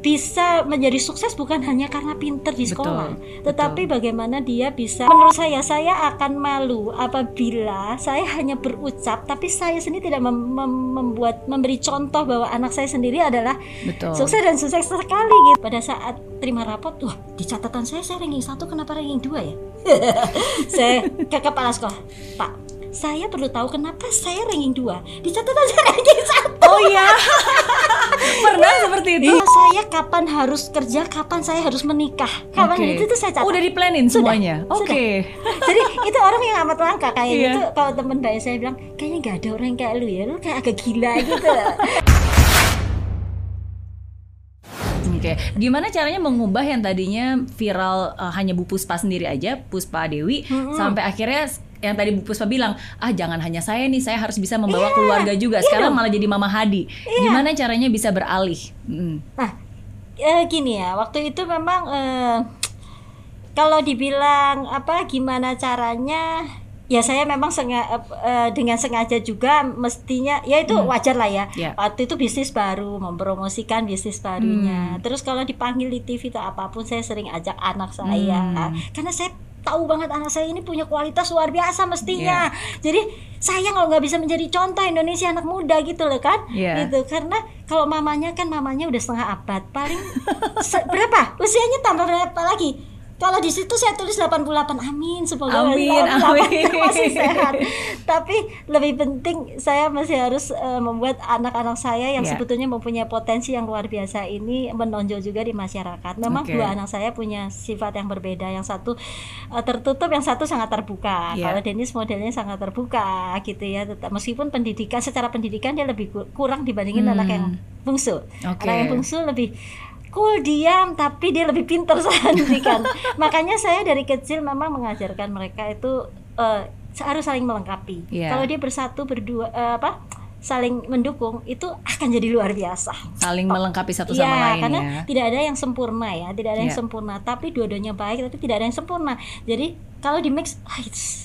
bisa 0.00 0.64
menjadi 0.64 0.96
sukses 0.96 1.36
bukan 1.36 1.60
hanya 1.60 1.86
karena 1.92 2.16
pinter 2.16 2.56
di 2.56 2.64
sekolah, 2.64 3.12
Betul, 3.12 3.44
tetapi 3.52 3.82
bagaimana 3.84 4.40
dia 4.40 4.72
bisa. 4.72 5.04
Menurut 5.04 5.36
saya, 5.36 5.60
saya 5.60 6.08
akan 6.12 6.40
malu 6.40 6.88
apabila 6.88 8.00
saya 8.00 8.24
hanya 8.40 8.56
berucap, 8.56 9.28
tapi 9.28 9.52
saya 9.52 9.76
sendiri 9.76 10.08
tidak 10.08 10.24
mem- 10.24 10.56
mem- 10.56 10.92
membuat 10.96 11.44
memberi 11.44 11.76
contoh 11.76 12.24
bahwa 12.24 12.48
anak 12.48 12.72
saya 12.72 12.88
sendiri 12.88 13.20
adalah 13.20 13.60
Betul. 13.84 14.16
sukses 14.16 14.40
dan 14.40 14.56
sukses 14.56 14.88
sekali 14.88 15.36
gitu. 15.52 15.60
Pada 15.60 15.80
saat 15.84 16.16
terima 16.40 16.64
rapot, 16.64 16.96
wah 17.04 17.16
di 17.36 17.44
catatan 17.44 17.84
saya 17.84 18.00
saya 18.00 18.24
ranking 18.24 18.40
satu, 18.40 18.64
kenapa 18.64 18.96
ranking 18.96 19.20
dua 19.20 19.44
ya? 19.44 19.54
saya 20.74 21.04
ke 21.08 21.38
kepala 21.44 21.76
sekolah, 21.76 22.00
Pak. 22.40 22.79
Saya 22.90 23.30
perlu 23.30 23.46
tahu 23.46 23.70
kenapa 23.70 24.10
saya 24.10 24.42
ranking 24.50 24.74
2 24.74 25.22
Di 25.22 25.30
catatan 25.30 25.64
saya 25.64 25.82
ranking 25.94 26.20
1 26.26 26.70
Oh 26.70 26.78
iya. 26.86 27.06
Pernah 28.46 28.72
seperti 28.82 29.10
itu? 29.18 29.32
Iya, 29.32 29.42
saya 29.42 29.82
kapan 29.90 30.24
harus 30.28 30.70
kerja, 30.70 31.02
kapan 31.02 31.40
saya 31.42 31.66
harus 31.66 31.82
menikah. 31.82 32.30
Kapan 32.54 32.78
Oke. 32.78 32.94
itu 32.94 33.02
tuh 33.10 33.18
saya 33.18 33.32
catat. 33.34 33.48
Udah 33.48 33.58
di-planin 33.58 34.06
Sudah, 34.06 34.34
semuanya. 34.38 34.54
Oke. 34.70 35.24
Jadi 35.68 35.80
itu 36.06 36.18
orang 36.20 36.42
yang 36.44 36.56
amat 36.62 36.78
langka 36.78 37.10
kayak 37.10 37.26
Iya. 37.32 37.42
gitu. 37.42 37.60
Kalau 37.74 37.90
temen 37.96 38.18
baik 38.22 38.38
saya 38.38 38.56
bilang, 38.60 38.76
kayaknya 38.94 39.18
nggak 39.18 39.36
ada 39.40 39.48
orang 39.50 39.72
kayak 39.74 39.94
lu 39.98 40.06
ya, 40.06 40.22
lu 40.30 40.34
kayak 40.38 40.56
agak 40.62 40.76
gila 40.78 41.12
gitu. 41.18 41.50
Oke, 45.10 45.32
gimana 45.58 45.86
caranya 45.92 46.20
mengubah 46.22 46.64
yang 46.64 46.80
tadinya 46.80 47.26
viral 47.58 48.14
uh, 48.14 48.32
hanya 48.32 48.56
Bu 48.56 48.64
Puspa 48.64 48.96
sendiri 48.96 49.28
aja, 49.28 49.58
Puspa 49.58 50.08
Dewi, 50.08 50.48
sampai 50.72 51.04
akhirnya 51.04 51.44
yang 51.80 51.94
tadi 51.94 52.12
Bu 52.12 52.22
Puspa 52.22 52.44
bilang, 52.44 52.72
ah 52.96 53.10
jangan 53.10 53.36
hanya 53.38 53.58
saya 53.58 53.84
nih, 53.84 53.98
saya 53.98 54.16
harus 54.16 54.36
bisa 54.36 54.54
membawa 54.54 54.86
Iya, 54.86 54.94
keluarga 54.94 55.32
juga. 55.34 55.58
Sekarang 55.60 55.90
malah 55.90 56.08
jadi 56.08 56.24
Mama 56.24 56.44
Hadi. 56.46 56.84
Gimana 57.18 57.52
caranya 57.52 57.88
bisa 57.88 58.08
beralih? 58.08 58.60
Mm. 58.84 59.16
Nah, 59.34 59.50
eh, 60.14 60.44
gini 60.46 60.76
ya, 60.76 60.92
waktu 60.94 61.30
itu 61.30 61.42
memang 61.42 61.80
eh, 61.88 62.38
kalau 63.52 63.80
dibilang 63.80 64.64
apa 64.66 65.04
gimana 65.04 65.56
caranya 65.56 66.46
ya 66.86 67.00
saya 67.00 67.22
memang 67.22 67.48
senga- 67.48 67.86
eh, 68.20 68.50
dengan 68.50 68.74
sengaja 68.74 69.18
juga 69.18 69.62
mestinya 69.62 70.42
ya 70.42 70.58
itu 70.58 70.74
wajar 70.74 71.14
lah 71.14 71.26
ya 71.26 71.44
Ya. 71.54 71.70
waktu 71.72 72.04
itu 72.04 72.14
bisnis 72.16 72.50
baru 72.50 72.98
mempromosikan 72.98 73.86
bisnis 73.86 74.18
barunya 74.18 74.98
terus 74.98 75.22
kalau 75.22 75.42
dipanggil 75.42 75.86
di 75.86 76.00
TV 76.00 76.30
atau 76.30 76.42
apa 76.44 76.66
pun 76.68 76.82
saya 76.82 76.98
sering 77.00 77.30
ajak 77.30 77.54
anak 77.56 77.94
saya 77.94 78.74
karena 78.90 79.12
saya 79.12 79.30
tahu 79.60 79.86
banget 79.88 80.10
anak 80.10 80.32
saya 80.32 80.48
ini 80.48 80.60
punya 80.60 80.84
kualitas 80.84 81.30
luar 81.32 81.52
biasa 81.52 81.86
mestinya. 81.86 82.50
Jadi 82.84 83.30
sayang 83.40 83.72
kalau 83.72 83.88
nggak 83.88 84.04
bisa 84.04 84.20
menjadi 84.20 84.46
contoh 84.52 84.84
Indonesia 84.84 85.32
anak 85.32 85.46
muda 85.48 85.80
gitu 85.80 86.04
loh 86.04 86.20
kan? 86.20 86.44
Iya. 86.52 86.84
gitu 86.84 87.06
karena 87.08 87.40
kalau 87.64 87.88
mamanya 87.88 88.36
kan 88.36 88.50
mamanya 88.52 88.90
udah 88.90 89.00
setengah 89.00 89.26
abad 89.40 89.62
paling 89.72 90.00
berapa? 90.92 91.20
Usianya 91.40 91.78
tambah 91.80 92.04
berapa 92.04 92.40
lagi 92.44 92.89
kalau 93.20 93.36
di 93.36 93.46
situ 93.46 93.68
saya 93.72 93.92
tulis 93.92 94.16
88 94.16 94.48
amin 94.80 95.22
semoga 95.22 95.60
Amin, 95.62 95.92
88 95.92 96.24
amin. 96.24 96.64
masih 96.74 97.08
sehat 97.12 97.52
tapi 98.02 98.32
lebih 98.66 98.96
penting 98.96 99.36
saya 99.56 99.86
masih 99.88 100.16
harus 100.18 100.48
eh, 100.50 100.80
membuat 100.80 101.20
anak-anak 101.20 101.76
saya 101.76 102.08
yang 102.08 102.20
Iya. 102.20 102.32
sebetulnya 102.32 102.64
mempunyai 102.66 103.04
potensi 103.06 103.52
yang 103.52 103.64
luar 103.64 103.86
biasa 103.86 104.24
ini 104.24 104.70
menonjol 104.70 105.20
juga 105.20 105.40
di 105.40 105.52
masyarakat 105.52 106.16
memang 106.16 106.42
Oke. 106.42 106.52
dua 106.52 106.72
anak 106.72 106.86
saya 106.86 107.12
punya 107.12 107.46
sifat 107.46 107.92
yang 107.94 108.06
berbeda 108.06 108.46
yang 108.46 108.62
satu 108.62 108.96
eh, 109.46 109.62
tertutup 109.62 110.08
yang 110.08 110.22
satu 110.22 110.44
sangat 110.44 110.68
terbuka 110.70 111.32
Iya. 111.32 111.44
kalau 111.46 111.60
Dennis 111.60 111.92
modelnya 111.92 112.30
sangat 112.30 112.56
terbuka 112.56 113.04
gitu 113.42 113.62
ya 113.62 113.84
tetap 113.84 114.08
meskipun 114.10 114.48
pendidikan 114.48 114.98
secara 114.98 115.28
pendidikan 115.28 115.72
dia 115.72 115.84
lebih 115.84 116.08
ku- 116.08 116.28
kurang 116.32 116.64
dibandingin 116.64 117.02
Hmm. 117.02 117.14
anak 117.14 117.28
yang 117.28 117.44
bungsu 117.80 118.24
Oke. 118.40 118.64
anak 118.64 118.74
yang 118.78 118.88
bungsu 118.90 119.16
lebih 119.22 119.52
cool 120.10 120.38
diam 120.40 120.92
tapi 120.92 121.30
dia 121.30 121.44
lebih 121.44 121.64
pintar 121.64 121.98
soal 122.04 122.18
pendidikan 122.26 122.82
makanya 123.16 123.54
saya 123.54 123.82
dari 123.82 124.02
kecil 124.02 124.40
memang 124.40 124.70
mengajarkan 124.72 125.28
mereka 125.28 125.66
itu 125.66 126.06
eh, 126.34 126.62
harus 126.98 127.22
saling 127.22 127.42
melengkapi 127.42 128.04
Iya. 128.10 128.28
kalau 128.28 128.44
dia 128.44 128.56
bersatu 128.56 129.04
berdua 129.04 129.48
eh, 129.48 129.74
apa 129.76 130.02
saling 130.40 130.88
mendukung 130.88 131.44
itu 131.44 131.68
akan 131.68 132.08
jadi 132.10 132.28
luar 132.28 132.50
biasa 132.50 132.96
Saling 133.14 133.44
melengkapi 133.44 133.92
satu 133.92 134.10
Iya, 134.10 134.24
sama 134.24 134.36
lain 134.40 134.60
karena 134.62 134.80
ya. 134.80 135.00
tidak 135.04 135.24
ada 135.26 135.38
yang 135.42 135.52
sempurna 135.54 136.08
ya, 136.10 136.28
tidak 136.32 136.50
ada 136.50 136.60
yang 136.60 136.72
Iya. 136.72 136.80
sempurna. 136.80 137.14
Tapi 137.20 137.52
dua-duanya 137.52 137.92
baik, 137.92 138.24
tapi 138.24 138.40
tidak 138.40 138.56
ada 138.56 138.64
yang 138.64 138.72
sempurna. 138.72 139.14
Jadi 139.44 139.76
kalau 140.00 140.18
di 140.18 140.28
mix, 140.28 140.56
ah, 140.64 140.80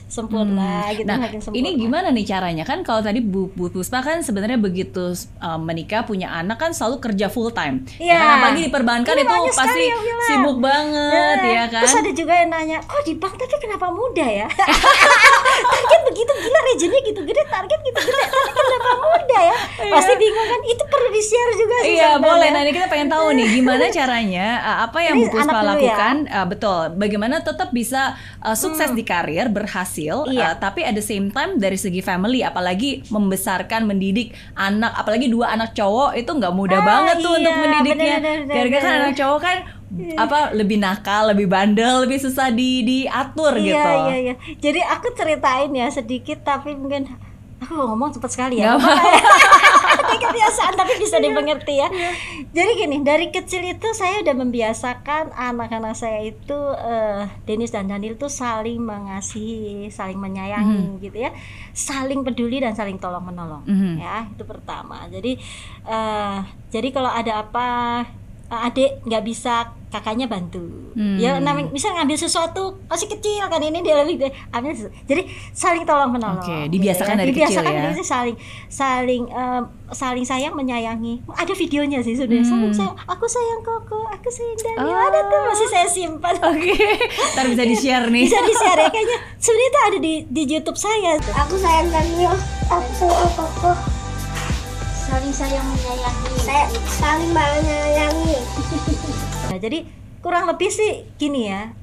sempurna 0.05 0.87
gitu, 0.95 1.07
Nah, 1.07 1.19
makin 1.19 1.39
sempurna. 1.43 1.59
ini 1.59 1.69
gimana 1.75 2.07
nih 2.11 2.23
caranya 2.23 2.63
kan 2.63 2.83
kalau 2.83 3.03
tadi 3.03 3.19
Bu, 3.19 3.51
Bu 3.51 3.67
Puspa 3.67 3.99
kan 3.99 4.23
sebenarnya 4.23 4.55
begitu 4.55 5.11
uh, 5.39 5.59
menikah 5.59 6.07
punya 6.07 6.31
anak 6.31 6.55
kan 6.55 6.71
selalu 6.71 7.03
kerja 7.03 7.27
full 7.27 7.51
time. 7.51 7.83
Iya. 7.99 8.15
Ya 8.15 8.17
kan 8.19 8.29
apalagi 8.39 8.61
di 8.63 8.71
perbankan 8.71 9.15
Ini 9.15 9.23
itu 9.23 9.35
pasti 9.51 9.83
sibuk 10.27 10.57
banget 10.63 11.37
Nah, 11.39 11.51
ya 11.51 11.65
kan. 11.67 11.83
Terus 11.83 11.95
ada 11.99 12.11
juga 12.15 12.33
yang 12.35 12.49
nanya, 12.51 12.77
kok 12.83 13.03
di 13.03 13.13
bank 13.15 13.35
tapi 13.35 13.55
kenapa 13.59 13.91
muda 13.91 14.23
ya? 14.23 14.47
target 15.57 16.01
begitu 16.05 16.31
gila 16.35 16.59
regionnya 16.65 17.01
gitu 17.03 17.21
gede, 17.21 17.43
target 17.45 17.79
gitu 17.81 17.99
gede, 18.01 18.23
tapi 18.25 18.51
kenapa 18.55 18.89
muda 18.97 19.39
ya? 19.39 19.55
Pasti 19.85 20.13
bingung 20.15 20.47
kan? 20.47 20.61
Itu 20.63 20.83
perlu 20.85 21.09
di-share 21.09 21.51
juga 21.53 21.75
sih. 21.81 21.95
Iya 21.95 22.11
boleh. 22.17 22.47
Nah 22.49 22.61
ini 22.61 22.71
kita 22.71 22.87
pengen 22.87 23.07
tahu 23.07 23.25
nih 23.31 23.47
gimana 23.51 23.83
caranya 23.89 24.47
uh, 24.59 24.77
apa 24.85 24.99
yang 25.01 25.15
Bu 25.17 25.27
Puspa 25.29 25.53
ya. 25.53 25.63
lakukan 25.65 26.15
uh, 26.27 26.45
betul. 26.45 26.81
Bagaimana 26.95 27.35
tetap 27.39 27.69
bisa 27.69 28.13
uh, 28.39 28.55
sukses 28.55 28.91
di 28.91 29.03
karir, 29.03 29.47
berhasil, 29.47 30.15
Hmm. 30.25 30.31
Iya. 30.31 30.47
uh, 30.47 30.53
tapi 30.57 30.81
at 30.81 30.93
the 30.93 31.03
same 31.03 31.29
time 31.29 31.55
dari 31.55 31.75
segi 31.75 31.99
family, 31.99 32.41
apalagi 32.41 33.03
membesarkan, 33.07 33.83
mendidik 33.83 34.31
anak, 34.53 34.95
apalagi 34.95 35.27
dua 35.27 35.51
anak 35.51 35.73
cowok 35.73 36.15
itu 36.15 36.29
nggak 36.29 36.53
mudah 36.53 36.79
Ah, 36.79 36.85
banget 36.85 37.15
tuh 37.19 37.31
iya, 37.31 37.39
untuk 37.39 37.53
mendidiknya. 37.57 38.15
Gara-gara 38.45 38.81
kan 38.81 38.93
anak 39.01 39.13
cowok 39.15 39.39
kan 39.39 39.57
apa 40.15 40.51
lebih 40.51 40.77
nakal, 40.77 41.31
lebih 41.31 41.47
bandel, 41.47 42.03
lebih 42.03 42.19
susah 42.19 42.51
di 42.51 42.83
diatur 42.83 43.55
iya, 43.57 43.63
gitu. 43.63 43.91
Iya, 43.91 44.15
iya. 44.19 44.35
Jadi 44.59 44.81
aku 44.83 45.07
ceritain 45.15 45.71
ya 45.71 45.87
sedikit 45.87 46.43
tapi 46.43 46.75
mungkin 46.75 47.07
aku 47.65 47.73
ngomong 47.73 48.13
cepat 48.13 48.29
sekali 48.31 48.59
ya. 48.59 48.75
Ini 50.05 50.17
kebiasaan 50.21 50.73
tapi 50.75 51.01
bisa 51.01 51.17
dimengerti 51.17 51.81
ya. 51.81 51.87
Jadi 52.51 52.71
gini, 52.77 53.01
dari 53.01 53.31
kecil 53.31 53.63
itu 53.65 53.89
saya 53.95 54.21
udah 54.21 54.35
membiasakan 54.37 55.33
anak-anak 55.33 55.95
saya 55.97 56.23
itu 56.29 56.59
eh, 56.77 57.25
Denis 57.47 57.73
dan 57.73 57.89
Daniel 57.89 58.19
tuh 58.19 58.29
saling 58.29 58.79
mengasihi, 58.79 59.89
saling 59.89 60.19
menyayangi 60.19 61.01
gitu 61.01 61.25
ya. 61.25 61.31
Saling 61.73 62.21
peduli 62.21 62.61
dan 62.61 62.77
saling 62.77 62.99
tolong 63.01 63.23
menolong. 63.23 63.63
Mhm. 63.65 63.97
Ya, 63.97 64.29
itu 64.29 64.43
pertama. 64.45 65.07
Jadi 65.09 65.39
eh 65.85 66.37
jadi 66.69 66.87
kalau 66.91 67.09
ada 67.09 67.39
apa 67.45 67.67
adik 68.47 69.01
nggak 69.01 69.23
bisa 69.23 69.55
kakaknya 69.87 70.25
bantu 70.25 70.61
Hmm. 70.91 71.15
ya 71.17 71.35
namanya 71.37 71.67
bisa 71.69 71.87
ngambil 71.89 72.15
sesuatu 72.15 72.79
masih 72.85 73.07
kecil 73.09 73.43
kan 73.43 73.59
ini 73.59 73.79
dia 73.79 73.99
lebih 73.99 74.15
ambil 74.49 74.71
sesuatu. 74.71 74.95
jadi 75.03 75.21
saling 75.51 75.83
tolong 75.83 76.07
menolong 76.09 76.39
Oke, 76.39 76.67
dibiasakan 76.67 77.15
dari 77.17 77.29
kecil 77.29 77.43
dibiasakan 77.43 77.67
ya. 77.67 77.79
dari 77.81 77.93
kecil 77.93 78.07
saling 78.07 78.35
saling 78.69 79.23
eh, 79.25 79.61
saling 79.89 80.23
sayang 80.23 80.53
menyayangi 80.53 81.19
ada 81.29 81.51
videonya 81.51 81.99
sih 81.99 82.13
sudah 82.13 82.39
saling 82.41 82.69
Hmm. 82.69 82.79
sayang 82.81 82.97
aku 83.01 83.25
sayang 83.25 83.59
koko 83.61 83.99
aku 84.05 84.27
sayang 84.29 84.55
Daniel 84.57 84.87
Oh. 84.87 84.99
ada 85.01 85.19
tuh 85.21 85.39
masih 85.45 85.67
saya 85.67 85.87
simpan 85.89 86.35
Oke, 86.45 86.75
ntar 87.33 87.45
bisa 87.45 87.63
di 87.63 87.75
share 87.75 88.07
nih. 88.07 88.23
bisa 88.23 88.39
di 88.39 88.53
share 88.53 88.79
ya 88.79 88.89
kayaknya 88.89 89.17
sebenarnya 89.35 89.67
itu 89.67 89.79
ada 89.81 89.97
di 89.97 90.13
di 90.25 90.41
YouTube 90.45 90.77
saya 90.77 91.11
Aku 91.37 91.55
sayang 91.55 91.87
Daniel. 91.89 92.35
Aku 92.65 92.89
sayang 92.93 93.31
Koko. 93.31 93.94
Saling 95.25 95.57
sayang 95.57 95.65
menyayangi. 95.65 96.37
Saya 96.37 96.65
saling 96.85 97.31
menyayangi. 97.33 98.37
Nah, 99.45 99.61
jadi 99.61 99.85
kurang 100.19 100.45
lebih 100.45 100.67
sih 100.67 101.05
gini 101.15 101.47
ya. 101.47 101.73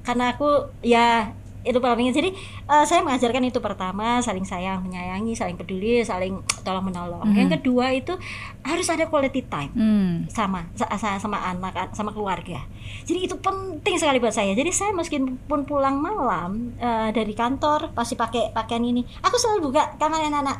Karena 0.00 0.32
aku 0.32 0.46
ya 0.80 1.30
itu 1.60 1.76
paling 1.76 2.08
jadi 2.08 2.32
eh, 2.64 2.84
saya 2.84 3.04
mengajarkan 3.04 3.44
itu 3.44 3.60
pertama 3.60 4.18
saling 4.18 4.42
sayang 4.42 4.80
menyayangi 4.80 5.36
saling 5.36 5.54
peduli 5.54 6.00
saling 6.00 6.34
tolong 6.62 6.82
menolong. 6.82 7.28
Yang 7.30 7.60
kedua 7.60 7.92
itu 7.92 8.16
harus 8.64 8.88
ada 8.88 9.06
quality 9.06 9.44
time 9.44 9.70
Hmm. 9.70 10.12
sama 10.26 10.66
sa- 10.72 10.88
sa- 10.96 11.20
sama 11.20 11.36
anak 11.44 11.92
sama 11.92 12.10
keluarga. 12.10 12.58
Jadi 13.04 13.28
itu 13.28 13.36
penting 13.36 13.94
sekali 13.94 14.16
buat 14.16 14.32
saya. 14.32 14.50
Jadi 14.50 14.70
saya 14.70 14.90
meskipun 14.90 15.30
pulang 15.62 15.94
malam 15.94 16.74
eh, 16.74 17.10
dari 17.12 17.34
kantor 17.34 17.92
pasti 17.92 18.16
pakai 18.16 18.50
pakaian 18.50 18.82
ini. 18.82 19.06
Aku 19.20 19.36
selalu 19.36 19.68
buka 19.68 19.94
kamar 19.94 20.24
anak-anak 20.24 20.58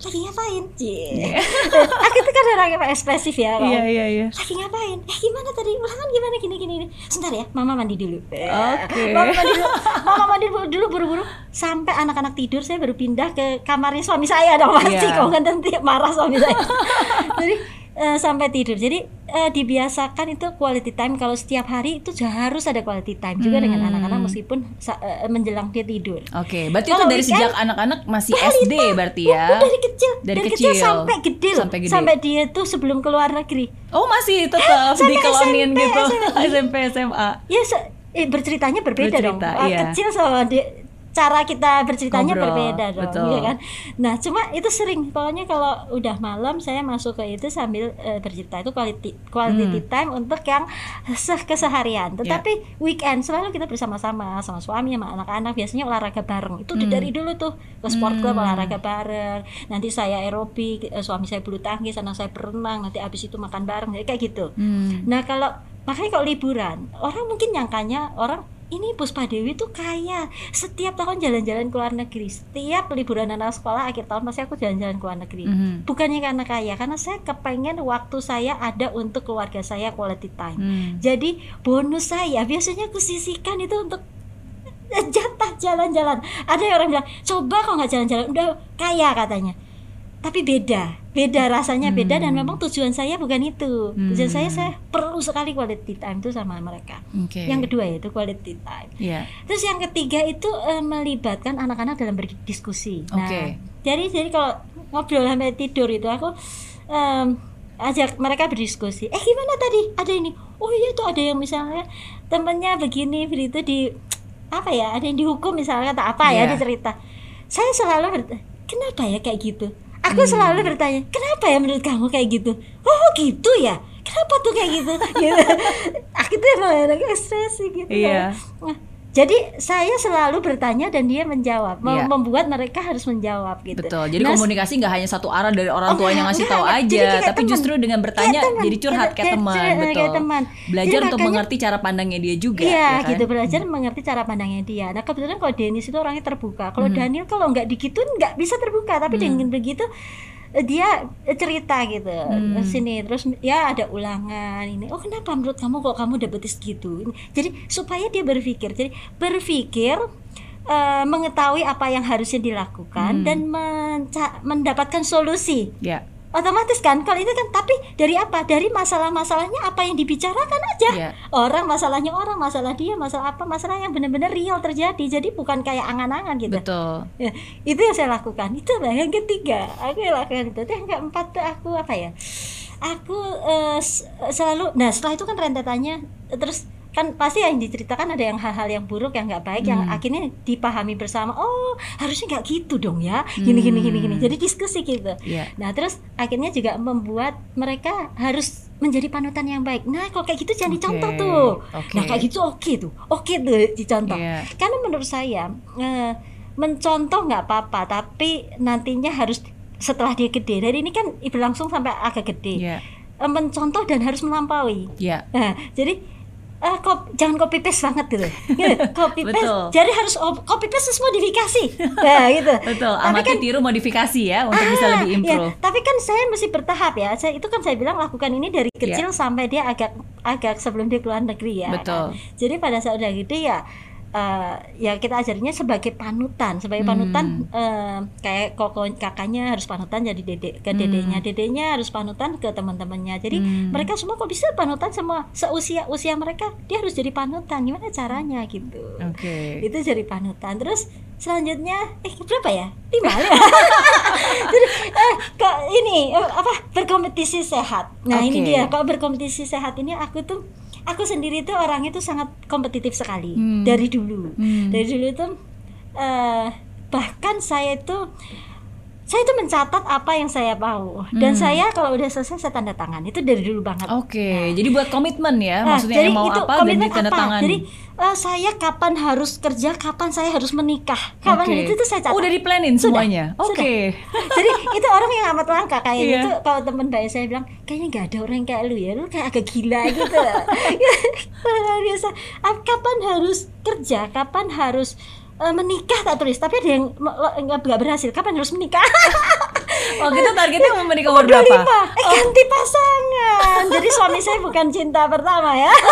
lagi 0.00 0.18
ngapain 0.24 0.64
Cie. 0.74 1.36
aku 2.08 2.16
itu 2.16 2.30
kan 2.32 2.44
orang 2.56 2.68
yang 2.72 2.82
ekspresif 2.88 3.36
ya 3.36 3.60
kan? 3.60 3.68
Iya 3.68 3.82
iya 3.84 4.04
iya. 4.08 4.26
lagi 4.32 4.54
ngapain? 4.56 4.98
Eh 5.04 5.16
gimana 5.20 5.50
tadi? 5.52 5.70
Ulangan 5.76 6.08
gimana 6.08 6.34
gini 6.40 6.54
gini 6.56 6.72
gini. 6.80 6.86
Sebentar 7.06 7.32
ya, 7.36 7.44
mama 7.52 7.76
mandi 7.76 7.94
dulu. 8.00 8.18
Oke. 8.32 9.02
Mama 9.16 9.32
mandi 9.32 9.52
dulu. 9.52 9.68
Mama 10.02 10.24
mandi 10.24 10.46
dulu 10.48 10.84
buru-buru 10.88 11.24
sampai 11.52 11.92
anak-anak 11.92 12.32
tidur 12.32 12.64
saya 12.64 12.80
baru 12.80 12.96
pindah 12.96 13.36
ke 13.36 13.60
kamarnya 13.62 14.00
suami 14.00 14.24
saya 14.24 14.56
dong 14.56 14.72
pasti 14.72 14.96
Iya. 15.00 15.16
kok 15.20 15.28
kan 15.28 15.42
nanti 15.44 15.70
marah 15.84 16.10
suami 16.10 16.36
saya. 16.40 16.56
Jadi 17.40 17.54
eh, 17.94 18.16
sampai 18.16 18.48
tidur. 18.48 18.80
Jadi 18.80 19.04
eh, 19.32 19.50
dibiasakan 19.50 20.26
itu 20.30 20.46
quality 20.54 20.90
time 20.90 21.14
kalau 21.14 21.32
setiap 21.32 21.64
hari 21.64 21.98
itu 21.98 22.10
harus 22.20 22.64
ada 22.64 22.80
quality 22.80 23.14
time 23.14 23.38
juga 23.38 23.58
dengan 23.58 23.78
Hmm. 23.78 23.88
anak-anak 23.90 24.20
meskipun 24.22 24.58
eh, 24.80 25.26
menjelang 25.26 25.68
dia 25.68 25.82
tidur. 25.82 26.20
Oke, 26.32 26.68
berarti 26.68 26.88
itu 26.88 26.96
Kalau 26.96 27.06
dari 27.06 27.20
weekend, 27.20 27.38
sejak 27.38 27.52
anak-anak 27.54 27.98
masih 28.04 28.32
balita. 28.32 28.50
SD 28.56 28.74
berarti 28.92 29.22
ya. 29.24 29.46
Oh, 29.48 29.60
dari 29.60 29.78
kecil, 29.80 30.12
Dari 30.20 30.40
kecil, 30.42 30.56
kecil. 30.68 30.74
sampai 30.76 31.16
gede 31.20 31.48
loh. 31.48 31.60
Sampai 31.60 31.78
gede. 31.78 31.90
Sampai 31.90 32.14
dia 32.18 32.42
tuh 32.48 32.64
sebelum 32.64 32.98
keluar 32.98 33.30
negeri. 33.30 33.70
Oh, 33.88 34.06
masih 34.06 34.46
tetap 34.46 34.94
dikelonin 34.96 35.70
SMP, 35.70 35.80
gitu. 35.80 36.02
SMP. 36.44 36.74
SMA. 36.92 37.28
Ya 37.46 37.62
se- 37.62 37.88
eh, 38.10 38.26
berceritanya 38.26 38.80
berbeda 38.80 39.16
dong. 39.16 39.38
Bercerita, 39.38 39.50
Ah, 39.54 39.66
iya. 39.66 39.78
Kecil 39.86 40.10
sama 40.10 40.42
di- 40.44 40.79
cara 41.10 41.42
kita 41.42 41.82
berceritanya 41.82 42.32
Ngobrol, 42.32 42.46
berbeda 42.48 42.86
dong, 42.92 43.02
betul. 43.04 43.26
iya 43.26 43.38
kan? 43.42 43.56
Nah, 43.96 44.14
cuma 44.16 44.46
itu 44.50 44.68
sering 44.68 45.10
pokoknya 45.10 45.42
kalau 45.44 45.74
udah 45.90 46.16
malam 46.18 46.56
saya 46.56 46.80
masuk 46.80 47.18
ke 47.18 47.34
itu 47.34 47.46
sambil 47.48 47.92
eh, 47.98 48.18
bercerita 48.18 48.58
itu 48.58 48.70
quality 48.70 49.10
quality 49.26 49.58
Hmm. 49.76 49.88
time 49.88 50.10
untuk 50.14 50.38
yang 50.44 50.70
se- 51.12 51.42
keseharian. 51.42 52.14
Ya. 52.14 52.18
Tetapi 52.20 52.78
weekend 52.78 53.20
selalu 53.20 53.50
kita 53.50 53.66
bersama-sama 53.66 54.38
sama 54.38 54.58
suami 54.58 54.94
sama 54.94 55.10
anak-anak 55.12 55.52
biasanya 55.52 55.84
olahraga 55.84 56.22
bareng. 56.22 56.62
Itu 56.62 56.78
Hmm. 56.78 56.86
dari 56.86 57.10
dulu 57.10 57.34
tuh 57.34 57.52
ke 57.76 57.88
sport 57.88 58.20
club 58.20 58.36
olahraga 58.36 58.78
bareng. 58.78 59.42
Nanti 59.66 59.90
saya 59.90 60.20
aerobik, 60.20 60.86
eh, 60.86 61.02
suami 61.02 61.26
saya 61.26 61.40
bulu 61.40 61.58
tangkis, 61.58 61.96
anak 61.96 62.14
saya 62.14 62.30
berenang, 62.30 62.82
nanti 62.82 62.98
habis 62.98 63.20
itu 63.20 63.34
makan 63.34 63.64
bareng. 63.64 63.98
Kayak 64.00 64.20
gitu. 64.22 64.54
Hmm. 64.54 65.02
Nah 65.04 65.22
kalau 65.22 65.50
makanya 65.82 66.10
kalau 66.12 66.24
liburan 66.24 66.78
orang 66.94 67.24
mungkin 67.26 67.50
nyangkanya 67.50 68.14
orang 68.14 68.46
ini 68.70 68.94
Puspa 68.94 69.26
Dewi 69.26 69.58
tuh 69.58 69.74
kaya. 69.74 70.30
Setiap 70.54 70.94
tahun 70.94 71.18
jalan-jalan 71.18 71.68
ke 71.68 71.76
luar 71.76 71.92
negeri. 71.92 72.30
Setiap 72.30 72.90
liburan 72.94 73.30
anak 73.34 73.58
sekolah 73.58 73.90
akhir 73.90 74.06
tahun 74.06 74.22
pasti 74.26 74.40
aku 74.46 74.54
jalan-jalan 74.56 74.96
ke 74.96 75.04
luar 75.04 75.18
negeri. 75.18 75.44
Mhm. 75.50 75.74
bukannya 75.84 76.20
karena 76.22 76.44
kaya 76.46 76.74
karena 76.78 76.96
saya 77.00 77.18
kepengen 77.24 77.82
waktu 77.82 78.16
saya 78.22 78.54
ada 78.62 78.92
untuk 78.94 79.26
keluarga 79.26 79.60
saya 79.64 79.90
quality 79.90 80.30
time. 80.38 80.60
Hmm. 80.60 80.90
jadi 81.02 81.40
bonus 81.66 82.14
saya 82.14 82.46
biasanya 82.46 82.86
aku 82.92 83.02
sisihkan 83.02 83.58
itu 83.58 83.74
untuk 83.74 84.02
jatah 85.14 85.52
jalan-jalan. 85.58 86.22
Ada 86.46 86.62
yang 86.62 86.76
orang 86.78 86.88
bilang 86.94 87.06
coba 87.26 87.56
kok 87.62 87.74
nggak 87.78 87.90
jalan-jalan? 87.90 88.26
Udah 88.30 88.46
kaya 88.78 89.10
katanya 89.14 89.54
tapi 90.20 90.40
beda. 90.40 91.00
Beda 91.10 91.48
rasanya 91.48 91.90
beda 91.90 92.16
dan 92.16 92.30
memang 92.30 92.54
tujuan 92.58 92.92
saya 92.92 93.16
bukan 93.16 93.40
itu. 93.42 93.90
Tujuan 93.92 94.28
Hmm. 94.28 94.36
saya 94.36 94.48
saya 94.48 94.70
perlu 94.86 95.18
sekali 95.18 95.50
quality 95.50 95.96
time 95.96 96.18
itu 96.18 96.30
sama 96.30 96.56
mereka. 96.58 97.00
Oke. 97.14 97.40
yang 97.42 97.58
kedua 97.58 97.82
yaitu 97.84 98.08
quality 98.08 98.54
time. 98.56 98.90
Iya. 98.96 99.24
terus 99.44 99.60
yang 99.60 99.80
ketiga 99.80 100.20
itu 100.22 100.46
eh, 100.46 100.78
melibatkan 100.78 101.56
anak-anak 101.56 101.96
dalam 101.96 102.14
berdiskusi. 102.14 103.08
Nah 103.08 103.24
Oke. 103.24 103.56
jadi 103.80 104.04
jadi 104.06 104.28
kalau 104.28 104.60
ngobrol 104.90 105.24
sampai 105.24 105.50
tidur 105.52 105.88
itu 105.88 106.04
aku 106.04 106.30
em, 106.86 107.40
ajak 107.78 108.14
mereka 108.16 108.44
berdiskusi. 108.44 109.06
Eh 109.06 109.18
gimana 109.18 109.52
tadi? 109.56 109.80
Ada 109.96 110.12
ini? 110.12 110.30
Oh 110.56 110.68
iya 110.68 110.92
tuh 110.92 111.06
ada 111.06 111.22
yang 111.22 111.36
misalnya 111.36 111.88
temennya 112.26 112.76
begini 112.76 113.24
begitu 113.24 113.58
di 113.60 113.78
apa 114.48 114.68
ya 114.68 114.92
ada 114.92 115.02
yang 115.02 115.16
dihukum 115.16 115.54
misalnya 115.54 115.90
atau 115.90 116.04
apa 116.04 116.28
ya 116.30 116.44
Iya. 116.44 116.54
cerita. 116.54 116.92
Saya 117.46 117.72
selalu 117.72 118.30
kenapa 118.64 119.02
ya 119.04 119.18
kayak 119.18 119.40
gitu 119.40 119.66
Hmm. 120.00 120.16
aku 120.16 120.22
selalu 120.24 120.64
bertanya 120.64 121.00
kenapa 121.12 121.44
ya 121.46 121.58
menurut 121.60 121.84
kamu 121.84 122.08
kayak 122.08 122.28
gitu? 122.32 122.52
Oh 122.80 123.06
gitu 123.14 123.50
ya? 123.60 123.76
Kenapa 124.00 124.34
tuh 124.40 124.52
kayak 124.56 124.70
gitu? 124.80 124.92
Gitu. 125.22 125.44
Aku 126.16 126.32
tuh 126.34 126.48
emang 126.56 126.72
anaknya 126.88 127.08
ekspresi 127.12 127.64
gitu 127.70 127.90
Iya. 127.92 128.32
Nah, 128.64 128.76
jadi 129.10 129.34
saya 129.56 129.90
selalu 129.96 130.38
bertanya 130.40 130.86
dan 130.86 131.04
dia 131.04 131.22
menjawab 131.22 131.78
Mem- 131.78 131.92
Iya. 131.92 132.06
membuat 132.06 132.46
mereka 132.46 132.78
harus 132.80 133.02
menjawab 133.02 133.58
gitu 133.60 133.82
Betul. 133.82 134.06
Jadi 134.06 134.22
Nah, 134.22 134.32
komunikasi 134.32 134.72
nggak 134.76 134.92
hanya 134.92 135.04
satu 135.04 135.28
arah 135.28 135.50
dari 135.50 135.66
orang 135.66 135.92
Oh, 135.92 135.96
tuanya 135.96 136.22
enggak, 136.22 136.26
ngasih 136.30 136.44
enggak, 136.44 136.54
tahu 136.54 136.64
enggak. 136.64 136.86
Aja, 136.86 137.02
tapi 137.20 137.34
teman. 137.36 137.50
justru 137.50 137.72
dengan 137.74 137.98
bertanya 137.98 138.40
Kayak 138.40 138.60
jadi 138.60 138.76
curhat 138.78 138.98
Kayak- 139.00 139.10
kayak, 139.10 139.26
kayak- 139.26 139.34
teman, 139.34 139.76
betul. 139.82 140.08
teman. 140.14 140.42
Belajar 140.64 140.86
Jadi 140.86 140.94
untuk 141.00 141.10
makanya- 141.12 141.26
mengerti 141.28 141.54
cara 141.56 141.76
pandangnya 141.78 142.18
dia 142.18 142.34
juga. 142.36 142.62
Iya 142.62 142.70
ya 142.70 142.86
kan? 142.96 143.10
gitu 143.10 143.24
belajar 143.26 143.60
mengerti 143.64 144.00
cara 144.00 144.22
pandangnya 144.22 144.62
dia. 144.62 144.86
Nah 144.90 145.02
kebetulan 145.02 145.36
kalau 145.36 145.52
Denis 145.52 145.84
itu 145.84 145.96
orangnya 145.96 146.22
terbuka. 146.22 146.66
Kalau 146.70 146.86
Hmm. 146.86 146.96
Daniel 146.96 147.24
kalau 147.24 147.46
nggak 147.48 147.66
digituin 147.66 148.08
nggak 148.14 148.32
bisa 148.36 148.54
terbuka. 148.56 148.94
Tapi 148.96 149.16
dengan 149.16 149.48
begitu 149.48 149.82
dia 150.60 151.06
cerita 151.30 151.78
gitu 151.84 152.10
Hmm. 152.10 152.58
Sini 152.60 153.00
terus 153.00 153.22
ya 153.40 153.70
ada 153.70 153.86
ulangan 153.86 154.64
ini. 154.64 154.90
Oh 154.90 154.98
kenapa 154.98 155.30
menurut 155.30 155.54
kamu 155.54 155.78
kok 155.80 155.96
kamu 155.96 156.14
dapet 156.18 156.42
gitu? 156.58 157.06
Jadi 157.30 157.54
supaya 157.66 158.06
dia 158.06 158.22
berpikir. 158.22 158.70
Jadi 158.70 158.90
berpikir 159.16 159.98
eh, 160.62 161.04
mengetahui 161.04 161.62
apa 161.62 161.88
yang 161.88 162.02
harusnya 162.02 162.38
dilakukan 162.38 163.22
Hmm. 163.22 163.24
dan 163.24 163.38
menca- 163.44 164.38
mendapatkan 164.40 165.00
solusi 165.00 165.72
Ya. 165.80 166.04
Otomatis 166.30 166.78
kan 166.78 167.02
kalau 167.02 167.18
itu 167.18 167.28
kan 167.28 167.48
tapi 167.50 167.74
dari 167.94 168.14
apa? 168.14 168.46
Dari 168.46 168.70
masalah-masalahnya 168.70 169.66
apa 169.66 169.82
yang 169.82 169.94
dibicarakan 169.94 170.60
aja. 170.70 170.90
Iya. 170.90 171.10
orang 171.30 171.66
masalahnya 171.66 172.10
orang 172.10 172.36
masalah 172.36 172.72
dia 172.72 172.94
masalah 172.94 173.34
apa 173.34 173.44
masalah 173.44 173.76
yang 173.76 173.90
benar-benar 173.90 174.30
real 174.30 174.58
terjadi. 174.58 175.04
Jadi 175.10 175.30
bukan 175.30 175.60
kayak 175.60 175.86
angan-angan 175.86 176.38
gitu. 176.38 176.56
Betul. 176.56 177.06
Ya, 177.18 177.30
itu 177.62 177.80
yang 177.80 177.92
saya 177.92 178.08
lakukan. 178.08 178.54
Itu 178.54 178.78
lah 178.78 178.90
yang 178.90 179.10
ketiga. 179.10 179.66
Aku 179.80 179.98
yang 179.98 180.14
lakukan 180.14 180.50
itu. 180.50 180.60
Yang 180.64 180.84
keempat 180.86 181.26
tuh 181.30 181.42
aku 181.42 181.68
apa 181.74 181.92
ya? 181.92 182.10
Aku 182.80 183.18
s- 183.76 184.06
selalu 184.30 184.72
nah 184.72 184.88
setelah 184.88 185.14
itu 185.14 185.24
kan 185.24 185.36
rentetannya. 185.36 186.06
Terus 186.30 186.64
kan 186.90 187.14
pasti 187.14 187.38
yang 187.38 187.56
diceritakan 187.56 188.12
ada 188.12 188.24
yang 188.24 188.34
hal-hal 188.34 188.66
yang 188.66 188.84
buruk 188.84 189.12
yang 189.12 189.24
nggak 189.24 189.40
baik 189.40 189.64
yang 189.64 189.80
Hmm. 189.80 189.94
akhirnya 189.94 190.26
dipahami 190.42 190.94
bersama 190.94 191.32
oh 191.32 191.74
harusnya 191.96 192.34
nggak 192.34 192.44
gitu 192.44 192.76
dong 192.76 192.98
ya 192.98 193.22
gini 193.32 193.58
gini 193.58 193.78
gini 193.78 193.98
gini 194.00 194.14
Hmm. 194.18 194.22
jadi 194.22 194.34
diskusi 194.34 194.82
gitu 194.82 195.14
Iya. 195.22 195.54
Nah, 195.54 195.70
terus 195.70 195.98
akhirnya 196.14 196.50
juga 196.50 196.74
membuat 196.76 197.38
mereka 197.54 197.90
harus 198.14 198.66
menjadi 198.76 199.06
panutan 199.06 199.44
yang 199.44 199.60
baik. 199.60 199.84
Nah, 199.84 200.08
kalau 200.08 200.24
kayak 200.24 200.40
gitu 200.40 200.52
jangan 200.56 200.72
Oke, 200.72 200.76
dicontoh 200.78 201.10
tuh. 201.14 201.46
oke. 201.70 201.94
Nah, 201.94 202.02
kayak 202.04 202.20
gitu 202.22 202.38
oke 202.40 202.72
tuh. 202.76 202.92
Oke 203.08 203.34
tuh 203.38 203.54
dicontoh. 203.72 204.16
Iya. 204.16 204.42
Karena 204.56 204.76
menurut 204.80 205.04
saya 205.04 205.46
eh, 205.76 206.12
mencontoh 206.54 207.20
nggak 207.24 207.44
apa-apa, 207.44 207.80
tapi 207.86 208.50
nantinya 208.56 209.10
harus 209.10 209.40
setelah 209.76 210.12
dia 210.12 210.28
gede. 210.28 210.60
Dan 210.60 210.74
ini 210.74 210.90
kan 210.90 211.06
berlangsung 211.22 211.68
sampai 211.68 211.92
agak 211.94 212.28
gede. 212.28 212.54
Iya. 212.60 212.76
Eh, 213.16 213.28
mencontoh 213.28 213.84
dan 213.84 214.00
harus 214.00 214.20
melampaui. 214.20 214.88
Iya. 214.96 215.28
Nah, 215.30 215.54
jadi 215.72 216.00
eh, 216.60 216.76
kop, 216.78 217.08
jangan 217.14 217.36
copy 217.36 217.58
paste 217.58 217.82
banget 217.82 218.06
gitu. 218.10 218.28
Gitu, 218.50 218.84
copy 219.00 219.20
paste. 219.22 219.40
Betul. 219.40 219.60
Jadi 219.70 219.90
harus 219.90 220.14
op- 220.16 220.44
copy 220.44 220.66
paste 220.66 220.86
terus 220.86 221.00
modifikasi. 221.00 221.62
Nah, 221.96 222.24
gitu. 222.30 222.54
Betul. 222.70 222.94
Tapi 222.94 223.10
Amati 223.10 223.26
kan 223.26 223.36
tiru 223.38 223.58
modifikasi 223.58 224.22
ya 224.22 224.40
untuk 224.44 224.64
bisa 224.66 224.84
Ah, 224.84 224.90
lebih 224.94 225.08
ya, 225.08 225.16
improve. 225.16 225.50
tapi 225.58 225.78
kan 225.80 225.96
saya 225.98 226.22
mesti 226.26 226.46
bertahap 226.48 226.94
ya. 226.94 227.10
Saya 227.14 227.32
itu 227.32 227.46
kan 227.46 227.60
saya 227.60 227.74
bilang 227.74 227.96
lakukan 227.96 228.28
ini 228.28 228.48
dari 228.48 228.68
kecil 228.70 229.08
sampai 229.10 229.46
dia 229.46 229.64
agak 229.64 229.92
agak 230.20 230.56
sebelum 230.56 230.86
dia 230.86 230.98
keluar 230.98 231.18
negeri 231.18 231.60
ya. 231.60 231.66
Iya. 231.66 231.74
Betul. 231.74 232.06
kan. 232.10 232.36
Jadi 232.36 232.54
pada 232.56 232.78
saat 232.78 232.96
udah 232.96 233.10
gede 233.10 233.38
ya 233.42 233.58
eh, 234.10 234.54
ya 234.76 234.92
kita 234.96 235.22
ajarinnya 235.22 235.50
sebagai 235.50 235.92
panutan, 235.92 236.58
sebagai 236.58 236.82
Hmm. 236.82 236.92
panutan 236.92 237.24
eh, 237.50 237.98
kayak 238.18 238.54
koko 238.54 238.86
kakaknya 238.94 239.54
harus 239.54 239.64
panutan 239.64 240.02
jadi 240.02 240.18
dedek 240.18 240.54
ke 240.60 240.70
dedeknya, 240.72 241.18
dedeknya 241.20 241.78
harus 241.78 241.88
panutan 241.88 242.34
ke 242.36 242.50
teman-temannya. 242.50 243.16
Jadi 243.18 243.38
Hmm. 243.38 243.70
mereka 243.70 243.94
semua 243.94 244.14
kok 244.14 244.26
bisa 244.26 244.50
panutan 244.52 244.90
semua 244.90 245.30
seusia 245.30 245.86
usia 245.86 246.14
mereka 246.14 246.50
dia 246.66 246.82
harus 246.82 246.92
jadi 246.92 247.10
panutan. 247.10 247.62
Gimana 247.62 247.90
caranya 247.90 248.42
gitu? 248.46 248.82
Oke. 249.00 249.62
itu 249.62 249.76
jadi 249.80 250.02
panutan 250.02 250.56
terus 250.56 250.90
selanjutnya 251.20 251.76
eh 252.00 252.12
berapa 252.16 252.48
ya 252.48 252.66
lima 252.90 253.12
ya 253.12 253.28
jadi 254.52 254.66
eh, 254.88 255.14
kok 255.36 255.54
ini 255.68 256.10
eh, 256.10 256.28
apa 256.32 256.72
berkompetisi 256.72 257.44
sehat 257.44 257.92
nah 258.02 258.18
ini 258.18 258.40
Oke. 258.40 258.46
dia 258.46 258.62
kalau 258.66 258.88
berkompetisi 258.88 259.44
sehat 259.44 259.76
ini 259.76 259.92
aku 259.92 260.24
tuh 260.24 260.48
aku 260.82 261.04
sendiri 261.04 261.44
tuh 261.44 261.54
orang 261.54 261.84
itu 261.84 262.00
sangat 262.00 262.32
kompetitif 262.46 262.96
sekali 262.96 263.36
Hmm. 263.36 263.62
dari 263.62 263.86
dulu 263.86 264.32
Hmm. 264.32 264.72
dari 264.72 264.88
dulu 264.88 265.06
tuh 265.12 265.30
eh, 265.92 266.48
bahkan 266.88 267.36
saya 267.38 267.76
itu 267.76 267.98
saya 269.10 269.26
itu 269.26 269.34
mencatat 269.34 269.82
apa 269.82 270.12
yang 270.14 270.30
saya 270.30 270.54
mau 270.54 271.02
dan 271.10 271.34
Hmm. 271.34 271.42
saya 271.42 271.66
kalau 271.70 271.90
udah 271.92 272.06
selesai 272.06 272.38
saya 272.38 272.52
tanda 272.52 272.70
tangan 272.72 273.02
itu 273.02 273.18
dari 273.18 273.42
dulu 273.42 273.58
banget 273.60 273.90
Oke, 273.90 274.54
jadi 274.54 274.68
buat 274.68 274.86
komitmen 274.86 275.34
ya, 275.36 275.60
Nah, 275.60 275.74
maksudnya 275.74 275.98
jadi 275.98 276.10
mau 276.10 276.24
itu 276.24 276.38
apa 276.40 276.62
dan 276.62 276.78
ditanda 276.78 277.10
apa? 277.10 277.18
tangan. 277.18 277.40
Jadi 277.40 277.56
eh, 277.98 278.14
saya 278.16 278.50
kapan 278.54 278.94
harus 278.96 279.36
kerja, 279.36 279.74
kapan 279.74 280.08
saya 280.08 280.30
harus 280.30 280.52
menikah, 280.52 281.18
kapan 281.18 281.42
Oke. 281.44 281.58
itu 281.60 281.72
tuh 281.74 281.84
saya 281.84 282.00
catat. 282.00 282.14
Oh, 282.14 282.22
udah 282.22 282.30
di-planin 282.30 282.74
Sudah, 282.74 283.02
semuanya. 283.02 283.24
Oke. 283.36 283.92
Jadi 284.38 284.50
itu 284.70 284.86
orang 284.88 285.10
yang 285.10 285.26
amat 285.34 285.46
langka 285.48 285.78
kayak 285.80 285.98
Iya. 286.00 286.14
gitu. 286.16 286.28
Kalau 286.40 286.60
temen 286.62 286.86
baik 286.88 287.08
saya 287.08 287.24
bilang, 287.26 287.44
kayaknya 287.66 287.86
nggak 287.90 288.04
ada 288.06 288.18
orang 288.22 288.42
kayak 288.44 288.62
lu 288.64 288.76
ya, 288.76 288.92
lu 288.94 289.04
kayak 289.04 289.26
agak 289.28 289.44
gila 289.44 289.80
gitu. 289.90 290.16
Luar 291.44 291.80
biasa. 291.82 292.08
Kapan 292.62 292.98
harus 293.04 293.38
kerja, 293.60 294.06
kapan 294.08 294.46
harus 294.50 294.94
eh, 295.40 295.52
menikah 295.52 296.00
tak 296.02 296.16
tulis, 296.16 296.36
tapi 296.36 296.60
ada 296.60 296.68
yang 296.70 296.84
nggak 297.40 297.78
berhasil. 297.78 298.12
Kapan 298.12 298.36
harus 298.36 298.52
menikah? 298.52 298.84
Oh, 299.90 300.08
kita 300.08 300.32
targetnya 300.32 300.70
mau 300.76 300.84
menikah 300.84 301.10
umur 301.10 301.24
berapa? 301.24 301.44
25. 301.56 301.66
Eh 301.98 302.04
ganti 302.06 302.42
pasangan. 302.46 303.62
Jadi 303.70 303.88
suami 303.90 304.18
saya 304.20 304.38
bukan 304.38 304.66
cinta 304.68 305.08
pertama 305.08 305.56
ya. 305.56 305.72